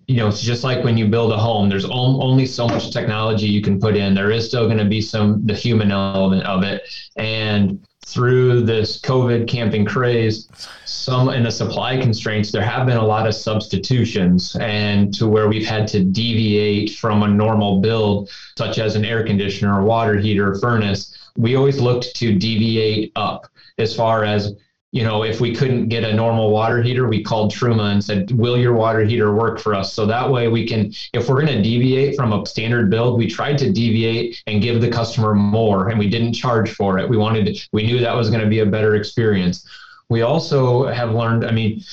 you 0.07 0.15
know, 0.15 0.29
it's 0.29 0.41
just 0.41 0.63
like 0.63 0.85
when 0.85 0.97
you 0.97 1.05
build 1.05 1.33
a 1.33 1.37
home, 1.37 1.67
there's 1.67 1.85
only 1.85 2.45
so 2.45 2.65
much 2.65 2.91
technology 2.91 3.45
you 3.45 3.61
can 3.61 3.77
put 3.79 3.97
in. 3.97 4.13
There 4.13 4.31
is 4.31 4.47
still 4.47 4.65
going 4.65 4.77
to 4.77 4.85
be 4.85 5.01
some, 5.01 5.45
the 5.45 5.53
human 5.53 5.91
element 5.91 6.43
of 6.43 6.63
it. 6.63 6.83
And 7.17 7.85
through 8.05 8.61
this 8.61 9.01
COVID 9.01 9.49
camping 9.49 9.83
craze, 9.83 10.47
some 10.85 11.27
in 11.27 11.43
the 11.43 11.51
supply 11.51 11.99
constraints, 11.99 12.53
there 12.53 12.63
have 12.63 12.87
been 12.87 12.95
a 12.95 13.05
lot 13.05 13.27
of 13.27 13.35
substitutions 13.35 14.55
and 14.61 15.13
to 15.15 15.27
where 15.27 15.49
we've 15.49 15.67
had 15.67 15.89
to 15.89 16.05
deviate 16.05 16.91
from 16.91 17.23
a 17.23 17.27
normal 17.27 17.81
build, 17.81 18.29
such 18.57 18.79
as 18.79 18.95
an 18.95 19.03
air 19.03 19.25
conditioner, 19.25 19.83
water 19.83 20.17
heater, 20.17 20.55
furnace. 20.55 21.17
We 21.35 21.57
always 21.57 21.81
looked 21.81 22.15
to 22.15 22.33
deviate 22.33 23.11
up 23.17 23.47
as 23.77 23.93
far 23.93 24.23
as 24.23 24.55
you 24.91 25.03
know, 25.03 25.23
if 25.23 25.41
we 25.41 25.53
couldn't 25.53 25.89
get 25.89 26.03
a 26.03 26.13
normal 26.13 26.49
water 26.49 26.81
heater, 26.81 27.07
we 27.07 27.21
called 27.21 27.51
Truma 27.51 27.91
and 27.91 28.03
said, 28.03 28.31
Will 28.31 28.57
your 28.57 28.73
water 28.73 29.03
heater 29.03 29.33
work 29.33 29.59
for 29.59 29.75
us? 29.75 29.93
So 29.93 30.05
that 30.05 30.29
way 30.29 30.47
we 30.47 30.65
can, 30.65 30.93
if 31.13 31.27
we're 31.27 31.45
going 31.45 31.57
to 31.57 31.61
deviate 31.61 32.15
from 32.15 32.31
a 32.31 32.45
standard 32.45 32.89
build, 32.89 33.17
we 33.17 33.27
tried 33.27 33.57
to 33.59 33.71
deviate 33.71 34.41
and 34.47 34.61
give 34.61 34.81
the 34.81 34.89
customer 34.89 35.33
more 35.35 35.89
and 35.89 35.99
we 35.99 36.09
didn't 36.09 36.33
charge 36.33 36.71
for 36.71 36.97
it. 36.99 37.09
We 37.09 37.17
wanted 37.17 37.45
to, 37.47 37.67
we 37.73 37.85
knew 37.85 37.99
that 37.99 38.15
was 38.15 38.29
going 38.29 38.41
to 38.41 38.47
be 38.47 38.59
a 38.59 38.65
better 38.65 38.95
experience. 38.95 39.67
We 40.09 40.21
also 40.21 40.87
have 40.87 41.11
learned, 41.11 41.43
I 41.45 41.51
mean, 41.51 41.83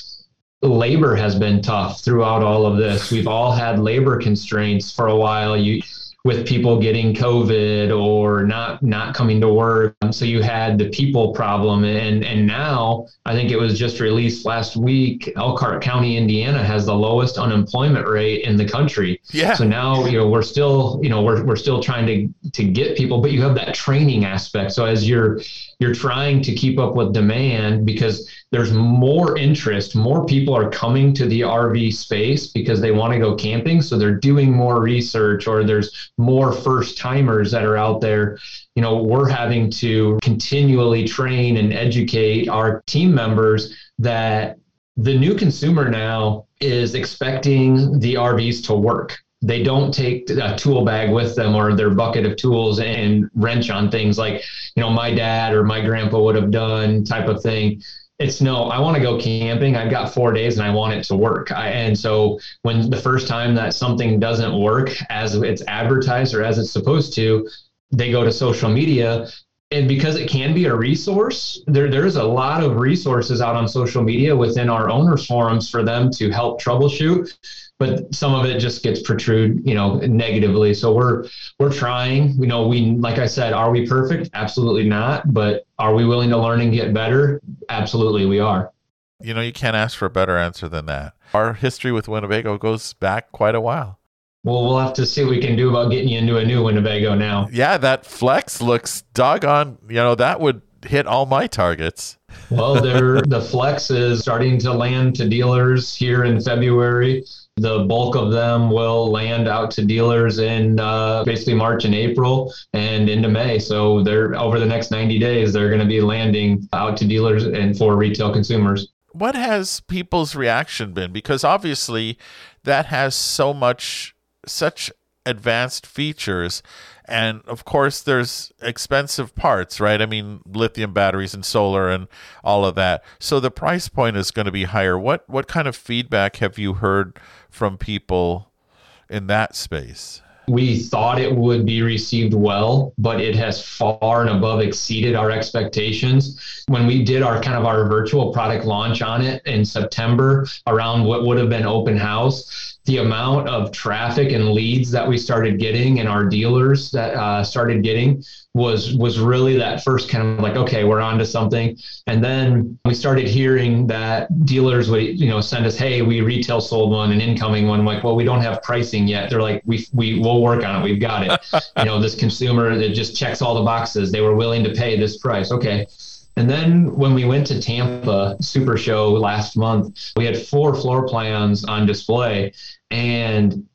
labor 0.62 1.16
has 1.16 1.34
been 1.34 1.60
tough 1.60 2.02
throughout 2.02 2.42
all 2.42 2.64
of 2.64 2.76
this. 2.76 3.10
We've 3.10 3.26
all 3.26 3.52
had 3.52 3.80
labor 3.80 4.20
constraints 4.20 4.92
for 4.92 5.08
a 5.08 5.16
while. 5.16 5.56
You, 5.56 5.82
with 6.24 6.46
people 6.46 6.80
getting 6.80 7.14
COVID 7.14 7.94
or 7.94 8.44
not 8.44 8.82
not 8.82 9.14
coming 9.14 9.40
to 9.42 9.48
work. 9.48 9.94
Um, 10.00 10.10
so 10.10 10.24
you 10.24 10.40
had 10.40 10.78
the 10.78 10.88
people 10.88 11.34
problem, 11.34 11.84
and 11.84 12.24
and 12.24 12.46
now 12.46 13.06
I 13.26 13.34
think 13.34 13.50
it 13.50 13.58
was 13.58 13.78
just 13.78 14.00
released 14.00 14.46
last 14.46 14.74
week. 14.74 15.30
Elkhart 15.36 15.82
County, 15.82 16.16
Indiana, 16.16 16.64
has 16.64 16.86
the 16.86 16.94
lowest 16.94 17.36
unemployment 17.36 18.08
rate 18.08 18.44
in 18.44 18.56
the 18.56 18.64
country. 18.64 19.20
Yeah. 19.32 19.52
So 19.52 19.64
now 19.64 20.06
you 20.06 20.16
know 20.16 20.28
we're 20.28 20.42
still 20.42 20.98
you 21.02 21.10
know 21.10 21.22
we're 21.22 21.44
we're 21.44 21.56
still 21.56 21.82
trying 21.82 22.06
to 22.06 22.50
to 22.52 22.64
get 22.64 22.96
people, 22.96 23.20
but 23.20 23.30
you 23.30 23.42
have 23.42 23.54
that 23.56 23.74
training 23.74 24.24
aspect. 24.24 24.72
So 24.72 24.86
as 24.86 25.06
you're 25.06 25.40
you're 25.78 25.94
trying 25.94 26.40
to 26.42 26.54
keep 26.54 26.78
up 26.78 26.94
with 26.94 27.12
demand 27.12 27.84
because 27.84 28.30
there's 28.50 28.72
more 28.72 29.36
interest. 29.36 29.96
More 29.96 30.24
people 30.24 30.56
are 30.56 30.70
coming 30.70 31.12
to 31.14 31.26
the 31.26 31.40
RV 31.40 31.92
space 31.92 32.46
because 32.46 32.80
they 32.80 32.92
want 32.92 33.12
to 33.12 33.18
go 33.18 33.34
camping. 33.34 33.82
So 33.82 33.98
they're 33.98 34.14
doing 34.14 34.52
more 34.52 34.80
research 34.80 35.48
or 35.48 35.64
there's 35.64 36.12
more 36.16 36.52
first 36.52 36.98
timers 36.98 37.50
that 37.50 37.64
are 37.64 37.76
out 37.76 38.00
there. 38.00 38.38
You 38.74 38.82
know, 38.82 39.02
we're 39.02 39.28
having 39.28 39.70
to 39.72 40.18
continually 40.22 41.06
train 41.06 41.56
and 41.56 41.72
educate 41.72 42.48
our 42.48 42.82
team 42.86 43.14
members 43.14 43.76
that 43.98 44.58
the 44.96 45.16
new 45.16 45.34
consumer 45.34 45.88
now 45.88 46.46
is 46.60 46.94
expecting 46.94 47.98
the 47.98 48.14
RVs 48.14 48.64
to 48.66 48.74
work 48.74 49.18
they 49.44 49.62
don't 49.62 49.92
take 49.92 50.30
a 50.30 50.56
tool 50.56 50.84
bag 50.84 51.12
with 51.12 51.36
them 51.36 51.54
or 51.54 51.74
their 51.74 51.90
bucket 51.90 52.24
of 52.24 52.36
tools 52.36 52.80
and 52.80 53.28
wrench 53.34 53.68
on 53.68 53.90
things 53.90 54.16
like 54.16 54.42
you 54.74 54.82
know 54.82 54.88
my 54.88 55.12
dad 55.12 55.52
or 55.52 55.62
my 55.62 55.80
grandpa 55.80 56.18
would 56.18 56.34
have 56.34 56.50
done 56.50 57.04
type 57.04 57.28
of 57.28 57.42
thing 57.42 57.80
it's 58.18 58.40
no 58.40 58.64
i 58.64 58.78
want 58.78 58.96
to 58.96 59.02
go 59.02 59.18
camping. 59.18 59.76
I've 59.76 59.90
got 59.90 60.14
four 60.14 60.32
days 60.32 60.58
and 60.58 60.66
i 60.66 60.72
want 60.72 60.94
it 60.94 61.04
to 61.04 61.16
work. 61.16 61.50
I, 61.52 61.68
and 61.68 61.98
so 61.98 62.38
when 62.62 62.90
the 62.90 62.96
first 62.96 63.26
time 63.26 63.54
that 63.56 63.74
something 63.74 64.20
doesn't 64.20 64.58
work 64.58 64.90
as 65.10 65.34
it's 65.34 65.62
advertised 65.66 66.34
or 66.34 66.42
as 66.42 66.58
it's 66.58 66.70
supposed 66.70 67.14
to 67.14 67.48
they 67.90 68.10
go 68.10 68.24
to 68.24 68.32
social 68.32 68.70
media. 68.70 69.28
And 69.70 69.88
because 69.88 70.16
it 70.16 70.28
can 70.28 70.54
be 70.54 70.66
a 70.66 70.74
resource 70.74 71.60
there 71.66 71.90
there's 71.90 72.16
a 72.16 72.24
lot 72.24 72.62
of 72.62 72.76
resources 72.76 73.40
out 73.40 73.56
on 73.56 73.66
social 73.66 74.02
media 74.02 74.36
within 74.36 74.68
our 74.68 74.88
owners 74.90 75.26
forums 75.26 75.68
for 75.68 75.82
them 75.82 76.10
to 76.12 76.30
help 76.30 76.62
troubleshoot 76.62 77.34
but 77.78 78.14
some 78.14 78.34
of 78.34 78.46
it 78.46 78.58
just 78.60 78.82
gets 78.82 79.02
protrude, 79.02 79.66
you 79.66 79.74
know, 79.74 79.96
negatively. 79.98 80.74
So 80.74 80.94
we're 80.94 81.26
we're 81.58 81.72
trying. 81.72 82.30
You 82.40 82.46
know, 82.46 82.66
we 82.66 82.92
like 82.92 83.18
I 83.18 83.26
said, 83.26 83.52
are 83.52 83.70
we 83.70 83.86
perfect? 83.86 84.30
Absolutely 84.34 84.88
not. 84.88 85.32
But 85.32 85.66
are 85.78 85.94
we 85.94 86.04
willing 86.04 86.30
to 86.30 86.38
learn 86.38 86.60
and 86.60 86.72
get 86.72 86.94
better? 86.94 87.40
Absolutely, 87.68 88.26
we 88.26 88.38
are. 88.38 88.72
You 89.20 89.34
know, 89.34 89.40
you 89.40 89.52
can't 89.52 89.76
ask 89.76 89.96
for 89.96 90.06
a 90.06 90.10
better 90.10 90.36
answer 90.36 90.68
than 90.68 90.86
that. 90.86 91.14
Our 91.32 91.54
history 91.54 91.92
with 91.92 92.08
Winnebago 92.08 92.58
goes 92.58 92.92
back 92.94 93.32
quite 93.32 93.54
a 93.54 93.60
while. 93.60 93.98
Well, 94.44 94.62
we'll 94.64 94.78
have 94.78 94.92
to 94.94 95.06
see 95.06 95.22
what 95.22 95.30
we 95.30 95.40
can 95.40 95.56
do 95.56 95.70
about 95.70 95.90
getting 95.90 96.08
you 96.08 96.18
into 96.18 96.36
a 96.36 96.44
new 96.44 96.62
Winnebago 96.62 97.14
now. 97.14 97.48
Yeah, 97.50 97.78
that 97.78 98.04
flex 98.04 98.60
looks 98.60 99.02
doggone. 99.14 99.78
You 99.88 99.96
know, 99.96 100.14
that 100.16 100.38
would 100.38 100.60
hit 100.86 101.06
all 101.06 101.24
my 101.24 101.46
targets. 101.46 102.18
well, 102.50 102.74
the 102.74 103.46
flex 103.50 103.90
is 103.90 104.20
starting 104.20 104.58
to 104.58 104.72
land 104.72 105.16
to 105.16 105.28
dealers 105.28 105.96
here 105.96 106.24
in 106.24 106.40
February. 106.40 107.24
The 107.56 107.84
bulk 107.84 108.16
of 108.16 108.32
them 108.32 108.70
will 108.70 109.10
land 109.10 109.46
out 109.46 109.70
to 109.72 109.84
dealers 109.84 110.38
in 110.38 110.80
uh, 110.80 111.22
basically 111.24 111.54
March 111.54 111.84
and 111.84 111.94
April 111.94 112.52
and 112.72 113.08
into 113.08 113.28
May. 113.28 113.60
So 113.60 114.02
they're 114.02 114.34
over 114.34 114.58
the 114.58 114.66
next 114.66 114.90
90 114.90 115.18
days, 115.20 115.52
they're 115.52 115.68
going 115.68 115.80
to 115.80 115.86
be 115.86 116.00
landing 116.00 116.68
out 116.72 116.96
to 116.96 117.06
dealers 117.06 117.44
and 117.44 117.76
for 117.78 117.96
retail 117.96 118.32
consumers. 118.32 118.88
What 119.12 119.36
has 119.36 119.80
people's 119.80 120.34
reaction 120.34 120.92
been? 120.92 121.12
Because 121.12 121.44
obviously 121.44 122.18
that 122.64 122.86
has 122.86 123.14
so 123.14 123.54
much, 123.54 124.16
such 124.44 124.90
advanced 125.26 125.86
features. 125.86 126.62
And 127.06 127.42
of 127.46 127.64
course, 127.64 128.00
there's 128.00 128.52
expensive 128.62 129.34
parts, 129.34 129.80
right? 129.80 130.00
I 130.00 130.06
mean, 130.06 130.40
lithium 130.46 130.92
batteries 130.92 131.34
and 131.34 131.44
solar 131.44 131.90
and 131.90 132.08
all 132.42 132.64
of 132.64 132.74
that. 132.76 133.04
So 133.18 133.40
the 133.40 133.50
price 133.50 133.88
point 133.88 134.16
is 134.16 134.30
going 134.30 134.46
to 134.46 134.52
be 134.52 134.64
higher. 134.64 134.98
What 134.98 135.28
what 135.28 135.46
kind 135.46 135.68
of 135.68 135.76
feedback 135.76 136.36
have 136.36 136.58
you 136.58 136.74
heard 136.74 137.18
from 137.50 137.76
people 137.76 138.50
in 139.10 139.26
that 139.26 139.54
space? 139.54 140.22
We 140.46 140.78
thought 140.78 141.18
it 141.18 141.34
would 141.34 141.64
be 141.64 141.80
received 141.80 142.34
well, 142.34 142.92
but 142.98 143.18
it 143.18 143.34
has 143.34 143.66
far 143.66 144.20
and 144.20 144.30
above 144.30 144.60
exceeded 144.60 145.14
our 145.14 145.30
expectations. 145.30 146.64
When 146.68 146.86
we 146.86 147.02
did 147.02 147.22
our 147.22 147.40
kind 147.40 147.56
of 147.56 147.64
our 147.64 147.88
virtual 147.88 148.30
product 148.30 148.66
launch 148.66 149.00
on 149.00 149.22
it 149.22 149.42
in 149.46 149.64
September 149.64 150.46
around 150.66 151.04
what 151.04 151.24
would 151.24 151.38
have 151.38 151.48
been 151.48 151.64
open 151.64 151.96
house, 151.96 152.78
the 152.84 152.98
amount 152.98 153.48
of 153.48 153.72
traffic 153.72 154.32
and 154.32 154.50
leads 154.50 154.90
that 154.90 155.06
we 155.08 155.16
started 155.16 155.58
getting 155.58 156.00
and 156.00 156.08
our 156.08 156.24
dealers 156.24 156.90
that 156.90 157.14
uh, 157.14 157.42
started 157.42 157.82
getting 157.82 158.22
was 158.52 158.94
was 158.96 159.18
really 159.18 159.56
that 159.56 159.82
first 159.82 160.08
kind 160.08 160.28
of 160.28 160.38
like 160.40 160.56
okay 160.56 160.84
we're 160.84 161.00
on 161.00 161.18
to 161.18 161.24
something. 161.24 161.76
And 162.06 162.22
then 162.22 162.78
we 162.84 162.94
started 162.94 163.26
hearing 163.26 163.86
that 163.86 164.44
dealers 164.44 164.90
would 164.90 165.18
you 165.18 165.28
know 165.28 165.40
send 165.40 165.64
us 165.64 165.76
hey 165.76 166.02
we 166.02 166.20
retail 166.20 166.60
sold 166.60 166.90
one 166.90 167.10
an 167.10 167.20
incoming 167.20 167.66
one. 167.66 167.80
I'm 167.80 167.86
like 167.86 168.04
well 168.04 168.16
we 168.16 168.24
don't 168.24 168.42
have 168.42 168.62
pricing 168.62 169.08
yet. 169.08 169.30
They're 169.30 169.42
like 169.42 169.62
we 169.64 169.86
we 169.92 170.18
will 170.20 170.42
work 170.42 170.62
on 170.64 170.80
it. 170.80 170.84
We've 170.84 171.00
got 171.00 171.26
it. 171.26 171.40
You 171.76 171.86
know 171.86 172.00
this 172.00 172.14
consumer 172.14 172.78
that 172.78 172.90
just 172.90 173.16
checks 173.16 173.42
all 173.42 173.54
the 173.54 173.62
boxes. 173.62 174.12
They 174.12 174.20
were 174.20 174.34
willing 174.36 174.62
to 174.64 174.70
pay 174.70 174.96
this 174.96 175.18
price. 175.18 175.50
Okay 175.50 175.86
and 176.36 176.50
then 176.50 176.94
when 176.96 177.14
we 177.14 177.24
went 177.24 177.46
to 177.48 177.60
Tampa 177.60 178.36
Super 178.40 178.76
Show 178.76 179.12
last 179.12 179.56
month, 179.56 180.12
we 180.16 180.24
had 180.24 180.36
four 180.36 180.74
floor 180.74 181.06
plans 181.06 181.64
on 181.64 181.86
display, 181.86 182.52
and 182.90 183.66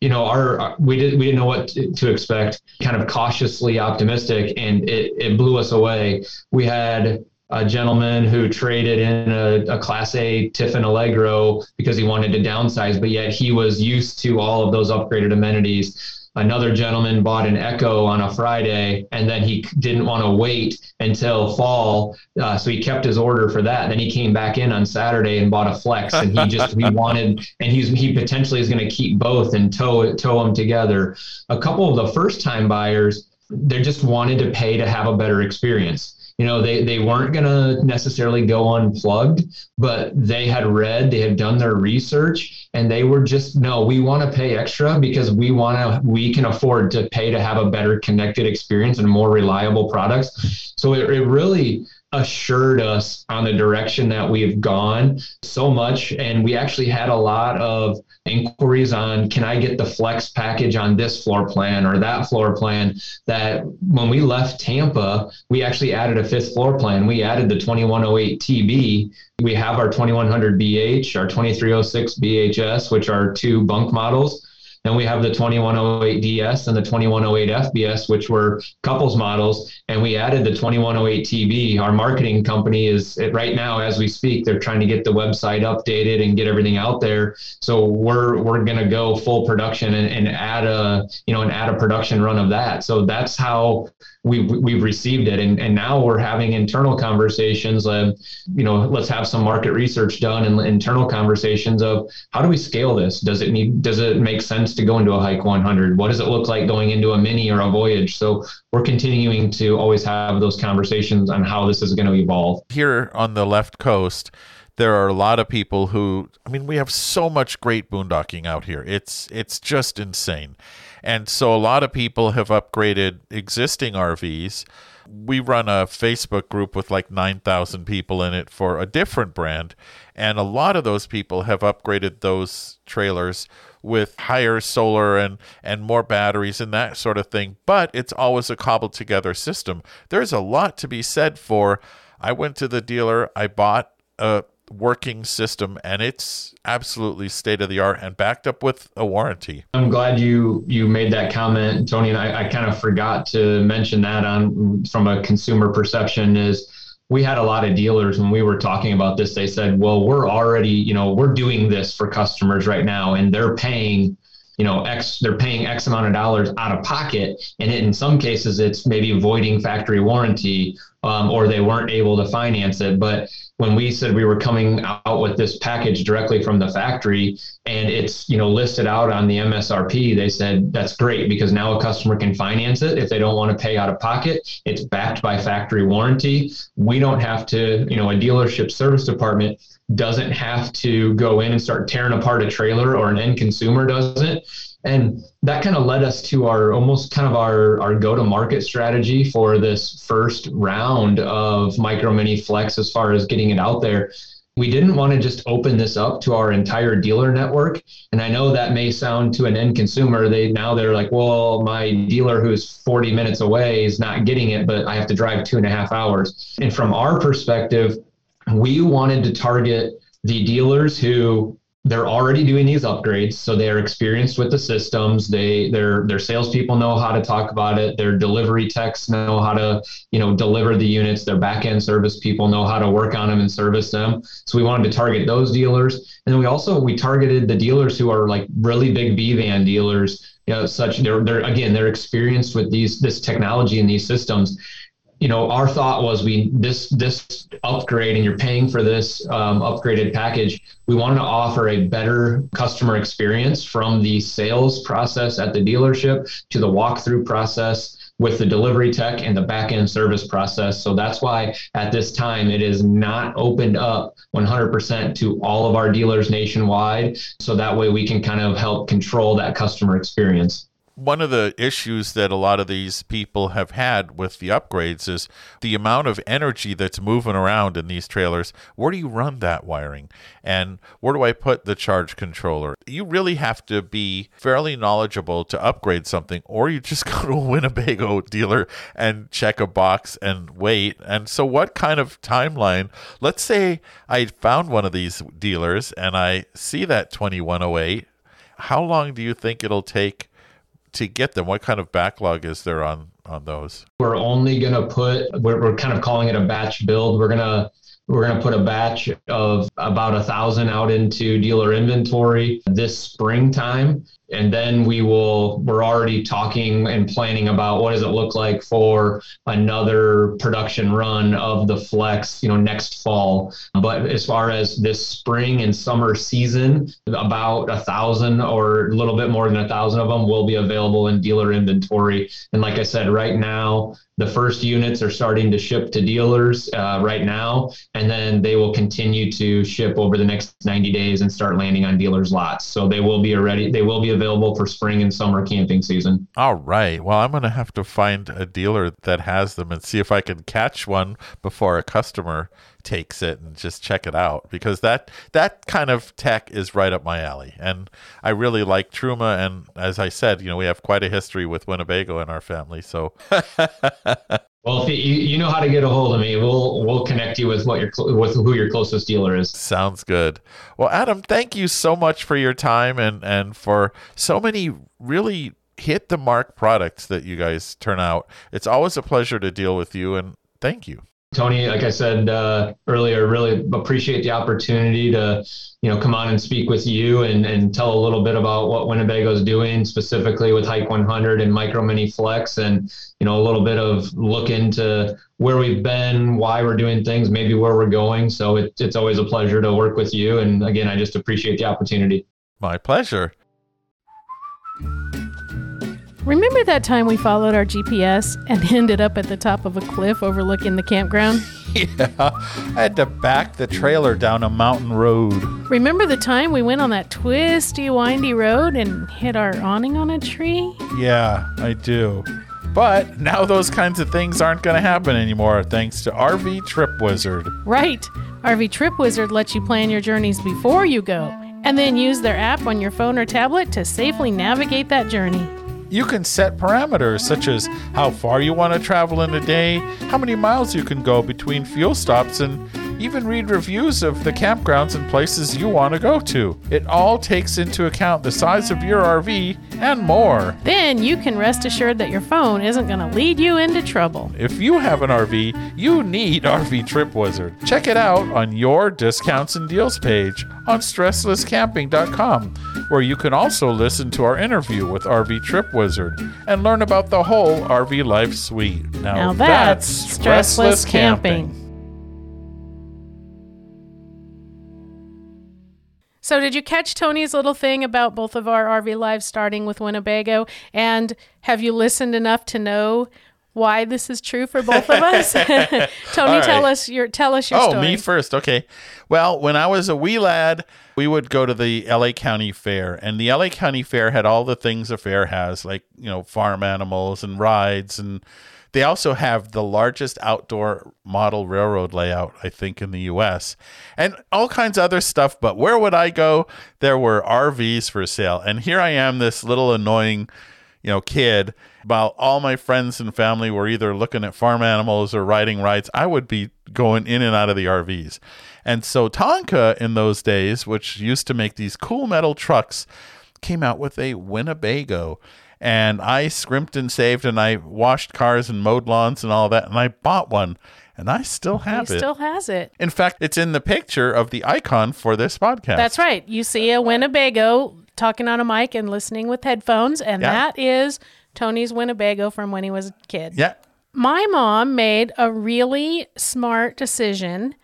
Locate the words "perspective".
217.18-217.96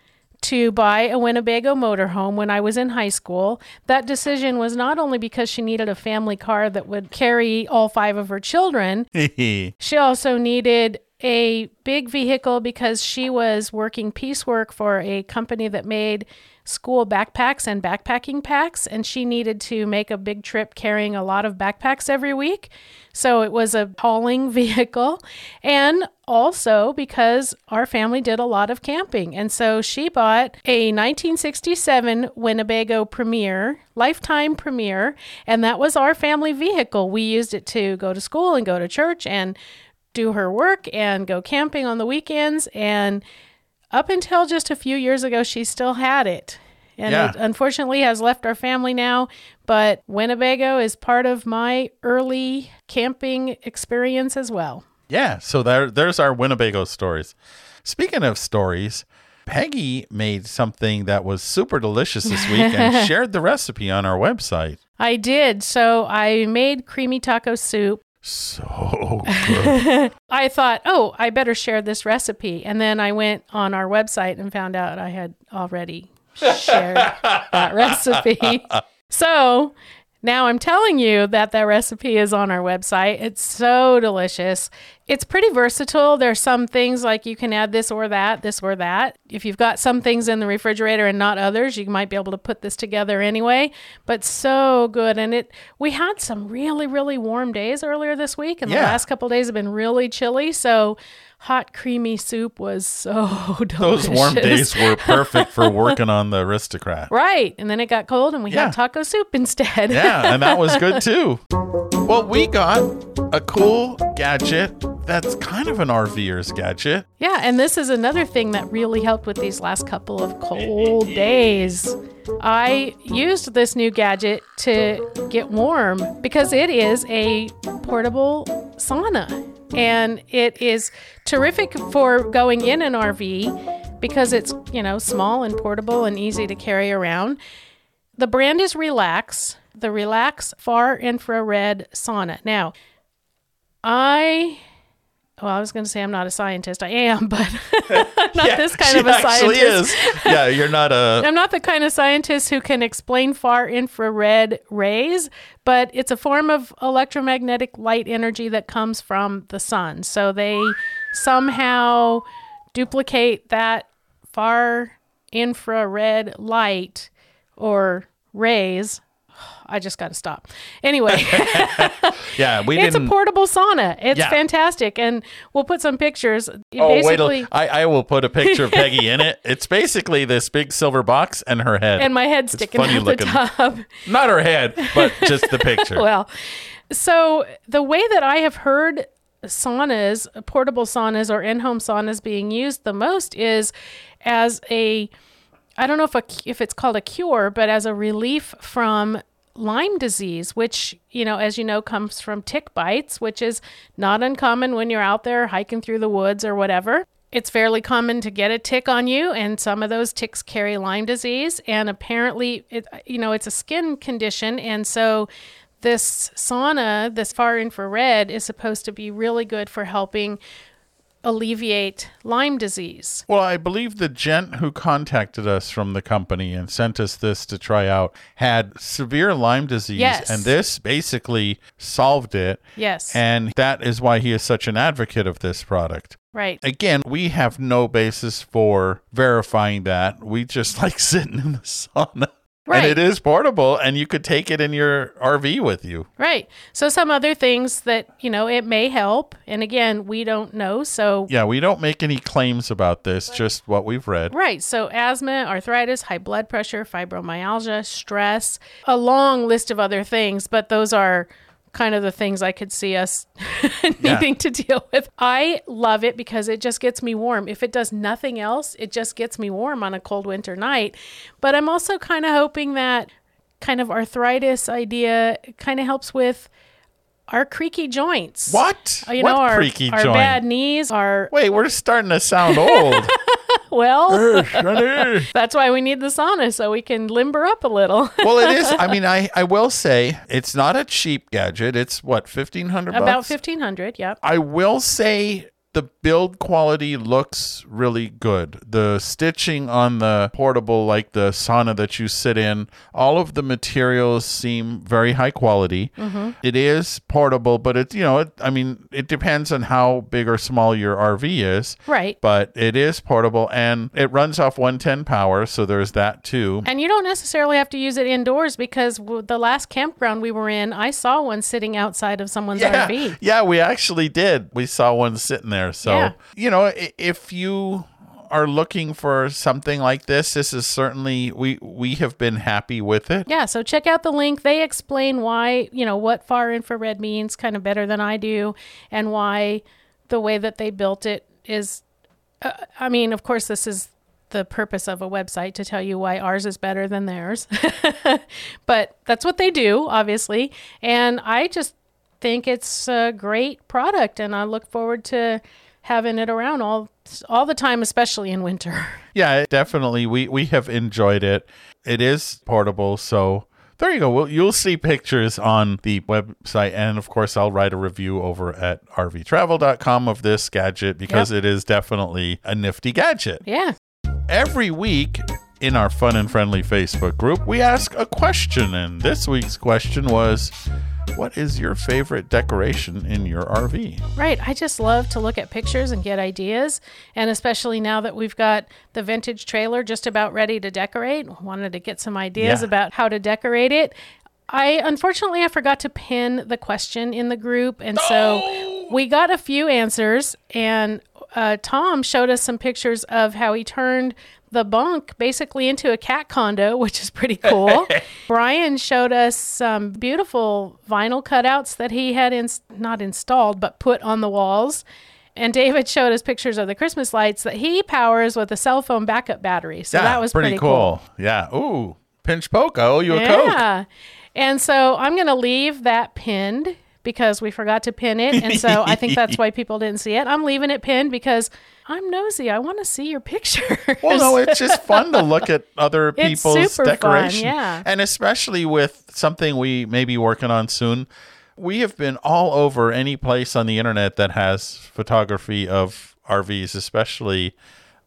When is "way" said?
187.83-188.01, 340.19-340.37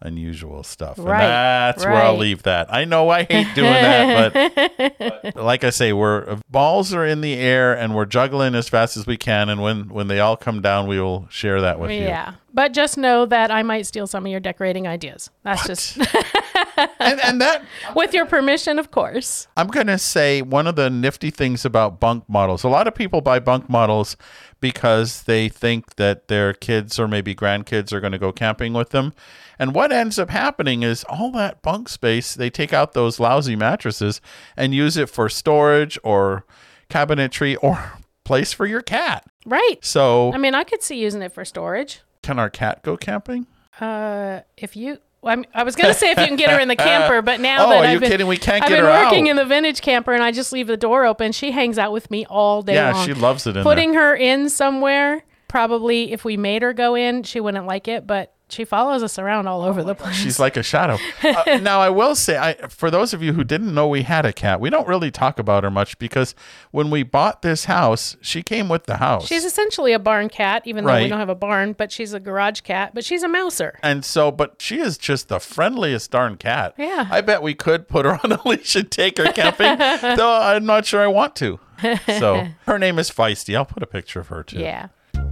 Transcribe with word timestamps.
unusual 0.04 0.62
stuff. 0.62 0.98
Right, 0.98 1.22
And 1.22 1.30
that's 1.74 1.84
where 1.84 1.94
I'll 1.94 2.16
leave 2.16 2.44
that. 2.44 2.72
I 2.72 2.84
know 2.84 3.08
I 3.08 3.24
hate 3.24 3.54
doing 3.54 3.72
that, 3.72 4.32
but, 4.32 5.24
but 5.34 5.36
like 5.36 5.64
I 5.64 5.70
say, 5.70 5.92
we're 5.92 6.36
balls 6.50 6.92
are 6.94 7.04
in 7.04 7.20
the 7.20 7.34
air 7.34 7.76
and 7.76 7.94
we're 7.94 8.04
juggling 8.04 8.54
as 8.54 8.68
fast 8.68 8.96
as 8.96 9.06
we 9.06 9.16
can. 9.16 9.48
And 9.48 9.62
when 9.62 9.88
when 9.88 10.08
they 10.08 10.20
all 10.20 10.36
come 10.36 10.60
down, 10.62 10.86
we 10.86 11.00
will 11.00 11.26
share 11.30 11.60
that 11.62 11.80
with 11.80 11.90
you. 11.90 11.98
yeah. 11.98 12.34
But 12.52 12.72
just 12.72 12.96
know 12.96 13.26
that 13.26 13.50
I 13.50 13.64
might 13.64 13.86
steal 13.86 14.06
some 14.06 14.24
of 14.26 14.30
your 14.30 14.38
decorating 14.40 14.86
ideas. 14.86 15.30
That's 15.42 15.66
just 15.66 15.98
And, 16.76 17.20
and 17.20 17.40
that 17.40 17.64
with 17.94 18.14
your 18.14 18.26
permission, 18.26 18.78
of 18.78 18.90
course. 18.90 19.46
I'm 19.56 19.68
going 19.68 19.86
to 19.88 19.98
say 19.98 20.42
one 20.42 20.66
of 20.66 20.76
the 20.76 20.90
nifty 20.90 21.30
things 21.30 21.64
about 21.64 22.00
bunk 22.00 22.24
models. 22.28 22.64
A 22.64 22.68
lot 22.68 22.88
of 22.88 22.94
people 22.94 23.20
buy 23.20 23.38
bunk 23.38 23.68
models 23.68 24.16
because 24.60 25.24
they 25.24 25.48
think 25.48 25.96
that 25.96 26.28
their 26.28 26.52
kids 26.52 26.98
or 26.98 27.06
maybe 27.06 27.34
grandkids 27.34 27.92
are 27.92 28.00
going 28.00 28.12
to 28.12 28.18
go 28.18 28.32
camping 28.32 28.72
with 28.72 28.90
them. 28.90 29.12
And 29.58 29.74
what 29.74 29.92
ends 29.92 30.18
up 30.18 30.30
happening 30.30 30.82
is 30.82 31.04
all 31.04 31.30
that 31.32 31.62
bunk 31.62 31.88
space, 31.88 32.34
they 32.34 32.50
take 32.50 32.72
out 32.72 32.92
those 32.92 33.20
lousy 33.20 33.56
mattresses 33.56 34.20
and 34.56 34.74
use 34.74 34.96
it 34.96 35.08
for 35.08 35.28
storage 35.28 35.98
or 36.02 36.44
cabinetry 36.90 37.56
or 37.62 37.92
place 38.24 38.52
for 38.52 38.66
your 38.66 38.80
cat. 38.80 39.24
Right. 39.46 39.76
So, 39.82 40.32
I 40.32 40.38
mean, 40.38 40.54
I 40.54 40.64
could 40.64 40.82
see 40.82 40.98
using 40.98 41.20
it 41.22 41.32
for 41.32 41.44
storage. 41.44 42.00
can 42.22 42.38
our 42.38 42.48
cat 42.50 42.82
go 42.82 42.96
camping? 42.96 43.46
Uh, 43.80 44.40
if 44.56 44.76
you, 44.76 44.98
I'm- 45.26 45.44
I 45.54 45.62
was 45.62 45.74
going 45.76 45.92
to 45.92 45.98
say 45.98 46.10
if 46.10 46.18
you 46.18 46.26
can 46.26 46.36
get 46.36 46.50
her 46.50 46.58
in 46.58 46.68
the 46.68 46.76
camper, 46.90 47.22
but 47.22 47.40
now 47.40 47.66
Oh, 47.66 47.70
that 47.70 47.76
are 47.78 47.84
I've 47.86 47.92
you 47.94 48.00
been, 48.00 48.10
kidding? 48.10 48.26
We 48.26 48.36
can't 48.36 48.62
I've 48.62 48.68
get 48.68 48.76
been 48.76 48.84
her 48.84 49.04
working 49.04 49.26
out. 49.28 49.30
in 49.30 49.36
the 49.36 49.44
vintage 49.44 49.80
camper 49.80 50.12
and 50.12 50.22
I 50.22 50.30
just 50.32 50.52
leave 50.52 50.66
the 50.66 50.76
door 50.76 51.04
open. 51.04 51.32
She 51.32 51.50
hangs 51.52 51.78
out 51.78 51.92
with 51.92 52.10
me 52.10 52.26
all 52.26 52.62
day 52.62 52.74
Yeah, 52.74 52.92
long. 52.92 53.06
she 53.06 53.14
loves 53.14 53.46
it 53.46 53.56
in 53.56 53.62
Putting 53.62 53.92
there. 53.92 54.00
her 54.10 54.14
in 54.16 54.48
somewhere, 54.48 55.22
probably 55.48 56.12
if 56.12 56.24
we 56.24 56.36
made 56.36 56.62
her 56.62 56.72
go 56.72 56.94
in, 56.94 57.22
she 57.22 57.40
wouldn't 57.40 57.66
like 57.66 57.88
it, 57.88 58.06
but 58.06 58.32
she 58.54 58.64
follows 58.64 59.02
us 59.02 59.18
around 59.18 59.46
all 59.48 59.62
over 59.62 59.82
the 59.82 59.94
place. 59.94 60.14
She's 60.16 60.38
like 60.38 60.56
a 60.56 60.62
shadow. 60.62 60.98
Uh, 61.24 61.58
now, 61.62 61.80
I 61.80 61.88
will 61.90 62.14
say, 62.14 62.36
I, 62.38 62.54
for 62.68 62.90
those 62.90 63.12
of 63.12 63.22
you 63.22 63.32
who 63.32 63.44
didn't 63.44 63.74
know 63.74 63.88
we 63.88 64.02
had 64.02 64.24
a 64.26 64.32
cat, 64.32 64.60
we 64.60 64.70
don't 64.70 64.86
really 64.86 65.10
talk 65.10 65.38
about 65.38 65.64
her 65.64 65.70
much 65.70 65.98
because 65.98 66.34
when 66.70 66.90
we 66.90 67.02
bought 67.02 67.42
this 67.42 67.64
house, 67.64 68.16
she 68.20 68.42
came 68.42 68.68
with 68.68 68.84
the 68.84 68.98
house. 68.98 69.26
She's 69.26 69.44
essentially 69.44 69.92
a 69.92 69.98
barn 69.98 70.28
cat, 70.28 70.62
even 70.66 70.84
though 70.84 70.94
we 71.00 71.08
don't 71.08 71.18
have 71.18 71.28
a 71.30 71.34
barn, 71.34 71.72
but 71.72 71.90
she's 71.90 72.12
a 72.12 72.20
garage 72.20 72.60
cat, 72.60 72.92
but 72.94 73.04
she's 73.04 73.22
a 73.22 73.28
mouser. 73.28 73.78
and 73.82 74.04
so, 74.04 74.30
but 74.30 74.56
she 74.60 74.78
is 74.78 74.96
just 74.98 75.28
the 75.28 75.40
friendliest 75.40 76.10
darn 76.10 76.36
cat. 76.36 76.74
Yeah. 76.78 77.08
I 77.10 77.20
bet 77.20 77.42
we 77.42 77.54
could 77.54 77.88
put 77.88 78.04
her 78.04 78.20
on 78.24 78.32
a 78.32 78.40
leash 78.48 78.76
and 78.76 78.90
take 78.90 79.18
her 79.18 79.32
camping, 79.32 79.78
though 80.16 80.32
I'm 80.40 80.66
not 80.66 80.84
sure 80.86 81.00
I 81.02 81.06
want 81.08 81.34
to. 81.36 81.58
So 82.06 82.46
her 82.66 82.78
name 82.78 82.98
is 82.98 83.10
Feisty. 83.10 83.56
I'll 83.56 83.64
put 83.64 83.82
a 83.82 83.86
picture 83.86 84.20
of 84.20 84.28
her 84.28 84.42
too. 84.42 84.58
Yeah. 84.58 84.88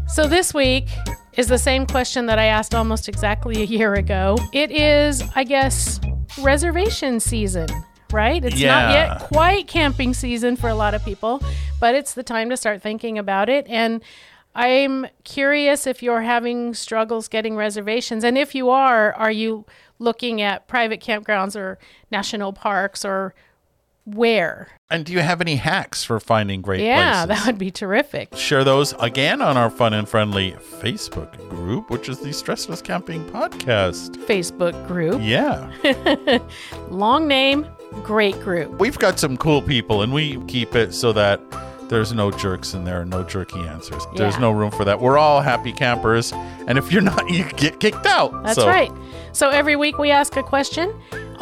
So 0.08 0.26
this 0.28 0.52
week 0.52 0.88
is 1.36 1.46
the 1.46 1.58
same 1.58 1.86
question 1.86 2.26
that 2.26 2.38
I 2.38 2.44
asked 2.44 2.74
almost 2.74 3.08
exactly 3.08 3.62
a 3.62 3.64
year 3.64 3.94
ago. 3.94 4.36
It 4.52 4.70
is, 4.70 5.22
I 5.34 5.44
guess, 5.44 6.00
reservation 6.40 7.18
season, 7.18 7.68
right? 8.12 8.44
It's 8.44 8.60
not 8.60 8.90
yet 8.90 9.18
quite 9.20 9.68
camping 9.68 10.12
season 10.12 10.56
for 10.56 10.68
a 10.68 10.74
lot 10.74 10.92
of 10.92 11.02
people, 11.04 11.42
but 11.80 11.94
it's 11.94 12.12
the 12.12 12.22
time 12.22 12.50
to 12.50 12.56
start 12.56 12.82
thinking 12.82 13.18
about 13.18 13.48
it. 13.48 13.66
And 13.68 14.02
I'm 14.54 15.06
curious 15.24 15.86
if 15.86 16.02
you're 16.02 16.20
having 16.20 16.74
struggles 16.74 17.28
getting 17.28 17.56
reservations. 17.56 18.22
And 18.22 18.36
if 18.36 18.54
you 18.54 18.68
are, 18.68 19.14
are 19.14 19.32
you 19.32 19.64
looking 19.98 20.42
at 20.42 20.68
private 20.68 21.00
campgrounds 21.00 21.56
or 21.56 21.78
national 22.10 22.52
parks 22.52 23.04
or 23.04 23.34
where? 24.04 24.68
And 24.90 25.04
do 25.04 25.12
you 25.12 25.20
have 25.20 25.40
any 25.40 25.56
hacks 25.56 26.04
for 26.04 26.18
finding 26.20 26.60
great 26.60 26.80
Yeah, 26.80 27.24
places? 27.24 27.28
that 27.42 27.46
would 27.46 27.58
be 27.58 27.70
terrific. 27.70 28.34
Share 28.36 28.64
those 28.64 28.92
again 29.00 29.40
on 29.40 29.56
our 29.56 29.70
fun 29.70 29.94
and 29.94 30.08
friendly 30.08 30.52
Facebook 30.52 31.48
group, 31.48 31.88
which 31.90 32.08
is 32.08 32.18
the 32.18 32.28
Stressless 32.30 32.82
Camping 32.82 33.24
Podcast. 33.30 34.16
Facebook 34.26 34.86
group. 34.86 35.20
Yeah. 35.22 36.38
Long 36.90 37.26
name, 37.28 37.66
great 38.02 38.38
group. 38.40 38.78
We've 38.78 38.98
got 38.98 39.18
some 39.18 39.36
cool 39.36 39.62
people, 39.62 40.02
and 40.02 40.12
we 40.12 40.38
keep 40.46 40.74
it 40.74 40.92
so 40.94 41.12
that 41.12 41.40
there's 41.88 42.12
no 42.12 42.30
jerks 42.30 42.74
in 42.74 42.84
there 42.84 43.02
and 43.02 43.10
no 43.10 43.22
jerky 43.22 43.60
answers. 43.60 44.02
There's 44.16 44.38
no 44.38 44.50
room 44.50 44.70
for 44.70 44.84
that. 44.84 45.00
We're 45.00 45.18
all 45.18 45.40
happy 45.42 45.72
campers, 45.72 46.32
and 46.66 46.76
if 46.78 46.90
you're 46.92 47.02
not, 47.02 47.28
you 47.30 47.44
get 47.52 47.80
kicked 47.80 48.06
out. 48.06 48.42
That's 48.44 48.56
So, 48.56 48.66
right. 48.66 48.90
So 49.32 49.48
every 49.48 49.76
week 49.76 49.96
we 49.98 50.10
ask 50.10 50.36
a 50.36 50.42
question 50.42 50.92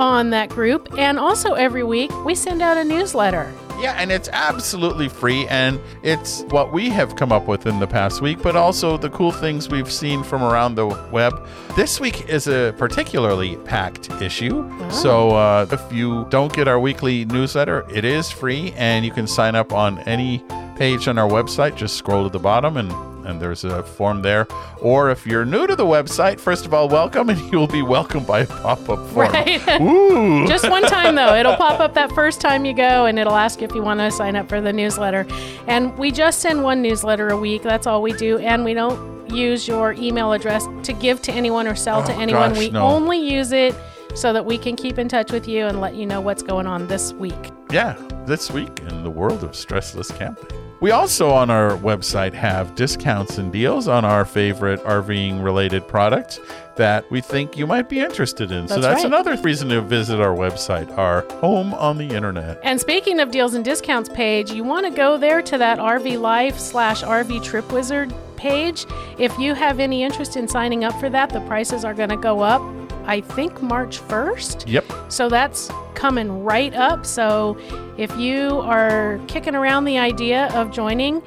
on 0.01 0.31
that 0.31 0.49
group, 0.49 0.89
and 0.99 1.19
also 1.19 1.53
every 1.53 1.85
week 1.85 2.11
we 2.25 2.35
send 2.35 2.63
out 2.63 2.79
a 2.79 2.85
newsletter. 2.85 3.53
Yeah, 3.79 3.93
and 3.93 4.11
it's 4.11 4.29
absolutely 4.33 5.09
free, 5.09 5.47
and 5.49 5.79
it's 6.03 6.43
what 6.49 6.73
we 6.73 6.91
have 6.91 7.17
come 7.17 7.33
up 7.33 7.47
with 7.47 7.67
in 7.67 7.81
the 7.81 7.87
past 7.87 8.21
week, 8.21 8.43
but 8.43 8.57
also 8.57 8.97
the 8.97 9.11
cool 9.11 9.31
things 9.31 9.69
we've 9.69 9.91
seen 9.91 10.23
from 10.23 10.43
around 10.43 10.75
the 10.75 10.87
web. 11.11 11.47
This 11.77 12.01
week 12.01 12.29
is 12.29 12.47
a 12.47 12.75
particularly 12.77 13.57
packed 13.57 14.11
issue. 14.21 14.71
So 14.91 15.31
uh, 15.31 15.67
if 15.71 15.93
you 15.93 16.27
don't 16.31 16.53
get 16.53 16.69
our 16.69 16.81
weekly 16.81 17.25
newsletter, 17.27 17.87
it 17.91 18.05
is 18.05 18.31
free, 18.31 18.73
and 18.77 19.05
you 19.05 19.13
can 19.13 19.27
sign 19.27 19.55
up 19.55 19.73
on 19.73 19.99
any 20.01 20.45
page 20.77 21.09
on 21.09 21.19
our 21.19 21.29
website. 21.29 21.77
Just 21.77 21.97
scroll 21.97 22.25
to 22.25 22.31
the 22.31 22.39
bottom 22.39 22.77
and 22.77 22.91
and 23.31 23.41
there's 23.41 23.64
a 23.64 23.83
form 23.83 24.20
there. 24.22 24.47
Or 24.83 25.11
if 25.11 25.26
you're 25.26 25.45
new 25.45 25.66
to 25.66 25.74
the 25.74 25.85
website, 25.87 26.39
first 26.39 26.66
of 26.66 26.74
all, 26.74 26.89
welcome, 26.89 27.31
and 27.31 27.41
you'll 27.53 27.66
be 27.66 27.83
welcomed 27.83 28.26
by 28.26 28.41
a 28.41 28.47
pop-up 28.47 28.99
form. 29.11 29.33
Right. 29.33 29.61
Ooh. 29.81 30.47
Just 30.47 30.68
one 30.68 30.83
time 30.83 31.14
though. 31.14 31.35
It'll 31.35 31.57
pop 31.57 31.81
up 31.81 31.95
that 31.95 32.12
first 32.12 32.41
time 32.41 32.64
you 32.64 32.74
go 32.74 33.07
and 33.07 33.18
it'll 33.18 33.37
ask 33.37 33.62
if 33.62 33.74
you 33.74 33.83
want 33.83 34.01
to 34.01 34.11
sign 34.11 34.37
up 34.37 34.49
for 34.49 34.61
the 34.61 34.72
newsletter. 34.72 35.26
And 35.66 35.97
we 35.97 36.11
just 36.11 36.41
send 36.41 36.62
one 36.62 36.83
newsletter 36.83 37.28
a 37.28 37.37
week. 37.37 37.62
That's 37.62 37.87
all 37.87 38.03
we 38.03 38.12
do. 38.12 38.39
And 38.39 38.64
we 38.64 38.74
don't 38.74 39.31
use 39.31 39.68
your 39.68 39.93
email 39.93 40.33
address 40.33 40.66
to 40.83 40.93
give 40.93 41.22
to 41.22 41.33
anyone 41.33 41.66
or 41.68 41.76
sell 41.76 42.03
to 42.03 42.12
Oh, 42.14 42.20
anyone. 42.20 42.51
gosh, 42.51 42.59
we 42.59 42.70
no. 42.70 42.83
only 42.83 43.18
use 43.18 43.53
it 43.53 43.74
so 44.14 44.33
that 44.33 44.45
we 44.45 44.59
can 44.59 44.74
keep 44.74 44.99
in 44.99 45.09
touch 45.09 45.31
with 45.31 45.47
you 45.47 45.66
and 45.66 45.81
let 45.81 45.95
you 45.95 46.05
know 46.05 46.20
what's 46.20 46.43
going 46.43 46.66
on 46.66 46.89
this 46.89 47.12
week. 47.12 47.53
Yeah, 47.70 47.95
this 48.26 48.51
week 48.51 48.81
in 48.89 49.05
the 49.05 49.11
world 49.11 49.45
of 49.45 49.53
stressless 49.53 50.12
camping. 50.18 50.49
We 50.81 50.93
also 50.93 51.28
on 51.31 51.51
our 51.51 51.72
website 51.72 52.33
have 52.33 52.74
discounts 52.74 53.37
and 53.37 53.53
deals 53.53 53.87
on 53.87 54.07
our 54.07 54.24
favorite 54.24 54.83
RVing 54.83 55.45
related 55.45 55.87
products 55.87 56.41
that 56.76 57.11
we 57.11 57.20
think 57.20 57.55
you 57.59 57.66
might 57.66 57.91
be 57.91 58.01
interested 58.01 58.51
in. 58.51 58.66
so 58.66 58.76
That's 58.76 58.87
that's 58.87 58.97
right. 59.05 59.05
another 59.05 59.37
reason 59.43 59.68
to 59.68 59.83
visit 59.83 60.20
our 60.20 60.35
website, 60.35 60.97
our 60.97 61.20
home 61.41 61.74
on 61.74 61.99
the 61.99 62.09
internet. 62.09 62.59
And 62.62 62.81
speaking 62.81 63.20
of 63.20 63.31
deals 63.31 63.53
and 63.53 63.62
discounts 63.62 64.09
page, 64.09 64.53
you 64.53 64.64
want 64.64 64.87
to 64.87 64.91
go 64.91 65.18
there 65.18 65.43
to 65.43 65.59
that 65.59 65.78
RV 65.78 66.18
Life 66.18 66.59
slash 66.59 67.03
RV 67.03 67.45
Trip 67.45 67.70
Wizard 67.70 68.14
page. 68.37 68.87
If 69.18 69.39
you 69.39 69.53
have 69.53 69.81
any 69.81 70.03
interest 70.03 70.35
in 70.39 70.49
signing 70.49 70.83
up 70.85 70.99
for 70.99 71.11
that, 71.11 71.28
the 71.28 71.41
prices 71.43 71.85
are 71.85 71.93
going 71.93 72.09
to 72.09 72.16
go 72.16 72.41
up, 72.41 72.62
I 73.07 73.21
think, 73.21 73.63
March 73.63 74.01
1st. 74.01 74.65
Yep. 74.67 74.85
So 75.09 75.29
that's 75.29 75.71
coming 75.95 76.45
right 76.45 76.75
up. 76.75 77.05
So 77.07 77.59
if 77.99 78.15
you 78.17 78.61
are 78.61 79.21
kicking 79.29 79.55
around 79.55 79.85
the 79.85 79.99
idea 79.99 80.49
of 80.55 80.71
joining, 80.71 81.23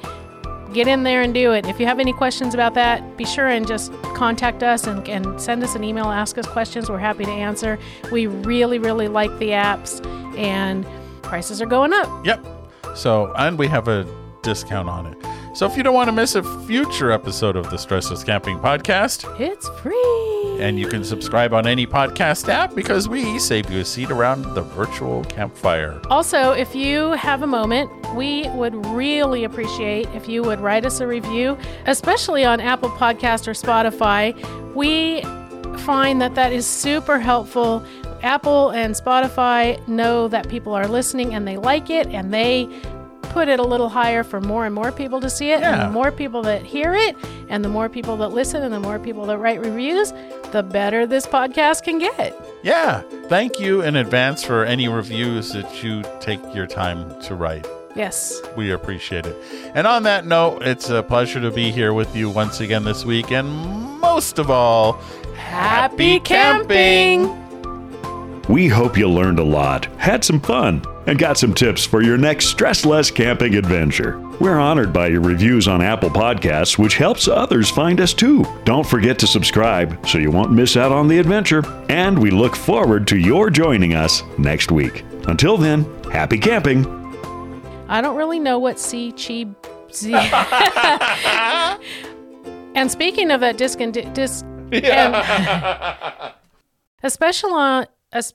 get 0.72 0.88
in 0.88 1.04
there 1.04 1.22
and 1.22 1.32
do 1.32 1.52
it. 1.52 1.66
If 1.66 1.78
you 1.78 1.86
have 1.86 2.00
any 2.00 2.12
questions 2.12 2.52
about 2.52 2.74
that, 2.74 3.16
be 3.16 3.24
sure 3.24 3.46
and 3.46 3.66
just 3.66 3.92
contact 4.14 4.62
us 4.62 4.86
and, 4.86 5.08
and 5.08 5.40
send 5.40 5.62
us 5.62 5.74
an 5.74 5.84
email, 5.84 6.06
ask 6.06 6.36
us 6.36 6.46
questions. 6.46 6.90
We're 6.90 6.98
happy 6.98 7.24
to 7.24 7.30
answer. 7.30 7.78
We 8.10 8.26
really, 8.26 8.78
really 8.78 9.08
like 9.08 9.30
the 9.38 9.50
apps, 9.50 10.04
and 10.36 10.84
prices 11.22 11.62
are 11.62 11.66
going 11.66 11.92
up. 11.92 12.26
Yep. 12.26 12.44
So, 12.96 13.32
and 13.36 13.58
we 13.58 13.68
have 13.68 13.88
a 13.88 14.06
discount 14.42 14.88
on 14.88 15.06
it. 15.06 15.16
So, 15.56 15.66
if 15.66 15.76
you 15.76 15.82
don't 15.84 15.94
want 15.94 16.08
to 16.08 16.12
miss 16.12 16.34
a 16.34 16.42
future 16.66 17.12
episode 17.12 17.56
of 17.56 17.70
the 17.70 17.76
Stressless 17.76 18.26
Camping 18.26 18.58
Podcast, 18.58 19.40
It's 19.40 19.68
free. 19.80 20.43
And 20.64 20.78
you 20.78 20.88
can 20.88 21.04
subscribe 21.04 21.52
on 21.52 21.66
any 21.66 21.86
podcast 21.86 22.48
app 22.48 22.74
because 22.74 23.06
we 23.06 23.38
save 23.38 23.70
you 23.70 23.80
a 23.80 23.84
seat 23.84 24.10
around 24.10 24.42
the 24.54 24.62
virtual 24.62 25.22
campfire. 25.24 26.00
Also, 26.08 26.52
if 26.52 26.74
you 26.74 27.12
have 27.12 27.42
a 27.42 27.46
moment, 27.46 27.90
we 28.14 28.48
would 28.48 28.74
really 28.86 29.44
appreciate 29.44 30.08
if 30.14 30.26
you 30.26 30.42
would 30.42 30.60
write 30.60 30.86
us 30.86 31.00
a 31.00 31.06
review, 31.06 31.58
especially 31.84 32.46
on 32.46 32.60
Apple 32.60 32.88
Podcast 32.88 33.46
or 33.46 33.52
Spotify. 33.52 34.32
We 34.74 35.20
find 35.80 36.22
that 36.22 36.34
that 36.34 36.50
is 36.50 36.66
super 36.66 37.18
helpful. 37.18 37.84
Apple 38.22 38.70
and 38.70 38.94
Spotify 38.94 39.86
know 39.86 40.28
that 40.28 40.48
people 40.48 40.72
are 40.72 40.88
listening 40.88 41.34
and 41.34 41.46
they 41.46 41.58
like 41.58 41.90
it 41.90 42.06
and 42.06 42.32
they 42.32 42.64
put 43.34 43.48
it 43.48 43.58
a 43.58 43.64
little 43.64 43.88
higher 43.88 44.22
for 44.22 44.40
more 44.40 44.64
and 44.64 44.72
more 44.72 44.92
people 44.92 45.20
to 45.20 45.28
see 45.28 45.50
it. 45.50 45.60
And 45.60 45.82
the 45.82 45.90
more 45.90 46.12
people 46.12 46.40
that 46.42 46.62
hear 46.62 46.94
it 46.94 47.16
and 47.48 47.64
the 47.64 47.68
more 47.68 47.88
people 47.88 48.16
that 48.18 48.28
listen 48.28 48.62
and 48.62 48.72
the 48.72 48.78
more 48.78 49.00
people 49.00 49.26
that 49.26 49.38
write 49.38 49.60
reviews, 49.60 50.12
the 50.52 50.62
better 50.62 51.04
this 51.04 51.26
podcast 51.26 51.82
can 51.82 51.98
get. 51.98 52.32
Yeah. 52.62 53.02
Thank 53.26 53.58
you 53.58 53.82
in 53.82 53.96
advance 53.96 54.44
for 54.44 54.64
any 54.64 54.86
reviews 54.86 55.52
that 55.52 55.82
you 55.82 56.04
take 56.20 56.40
your 56.54 56.68
time 56.68 57.20
to 57.22 57.34
write. 57.34 57.66
Yes. 57.96 58.40
We 58.56 58.70
appreciate 58.70 59.26
it. 59.26 59.36
And 59.74 59.88
on 59.88 60.04
that 60.04 60.26
note, 60.26 60.62
it's 60.62 60.88
a 60.88 61.02
pleasure 61.02 61.40
to 61.40 61.50
be 61.50 61.72
here 61.72 61.92
with 61.92 62.14
you 62.14 62.30
once 62.30 62.60
again 62.60 62.84
this 62.84 63.04
week. 63.04 63.32
And 63.32 63.48
most 64.00 64.38
of 64.38 64.48
all, 64.48 65.02
Happy 65.34 66.20
camping! 66.20 67.40
We 68.48 68.68
hope 68.68 68.96
you 68.96 69.08
learned 69.08 69.40
a 69.40 69.44
lot, 69.44 69.86
had 69.96 70.22
some 70.22 70.40
fun, 70.40 70.82
and 71.06 71.18
got 71.18 71.38
some 71.38 71.54
tips 71.54 71.84
for 71.84 72.02
your 72.02 72.16
next 72.16 72.46
stress 72.46 72.84
less 72.84 73.10
camping 73.10 73.54
adventure. 73.56 74.18
We're 74.40 74.58
honored 74.58 74.92
by 74.92 75.08
your 75.08 75.20
reviews 75.20 75.68
on 75.68 75.82
Apple 75.82 76.10
Podcasts, 76.10 76.78
which 76.78 76.96
helps 76.96 77.28
others 77.28 77.70
find 77.70 78.00
us 78.00 78.14
too. 78.14 78.44
Don't 78.64 78.86
forget 78.86 79.18
to 79.20 79.26
subscribe 79.26 80.06
so 80.08 80.18
you 80.18 80.30
won't 80.30 80.52
miss 80.52 80.76
out 80.76 80.92
on 80.92 81.08
the 81.08 81.18
adventure. 81.18 81.62
And 81.88 82.18
we 82.18 82.30
look 82.30 82.56
forward 82.56 83.06
to 83.08 83.18
your 83.18 83.50
joining 83.50 83.94
us 83.94 84.22
next 84.38 84.72
week. 84.72 85.04
Until 85.28 85.56
then, 85.56 85.84
happy 86.10 86.38
camping! 86.38 86.84
I 87.88 88.00
don't 88.00 88.16
really 88.16 88.40
know 88.40 88.58
what 88.58 88.80
C 88.80 89.12
chi 89.12 89.46
Z. 89.92 90.14
and 92.74 92.90
speaking 92.90 93.30
of 93.30 93.40
that 93.40 93.56
disc 93.56 93.80
and 93.80 93.94
di- 93.94 94.10
disc, 94.12 94.44
and 94.72 95.14
a 97.02 97.10
special 97.10 97.52
on 97.52 97.86
a. 98.12 98.16
s- 98.16 98.34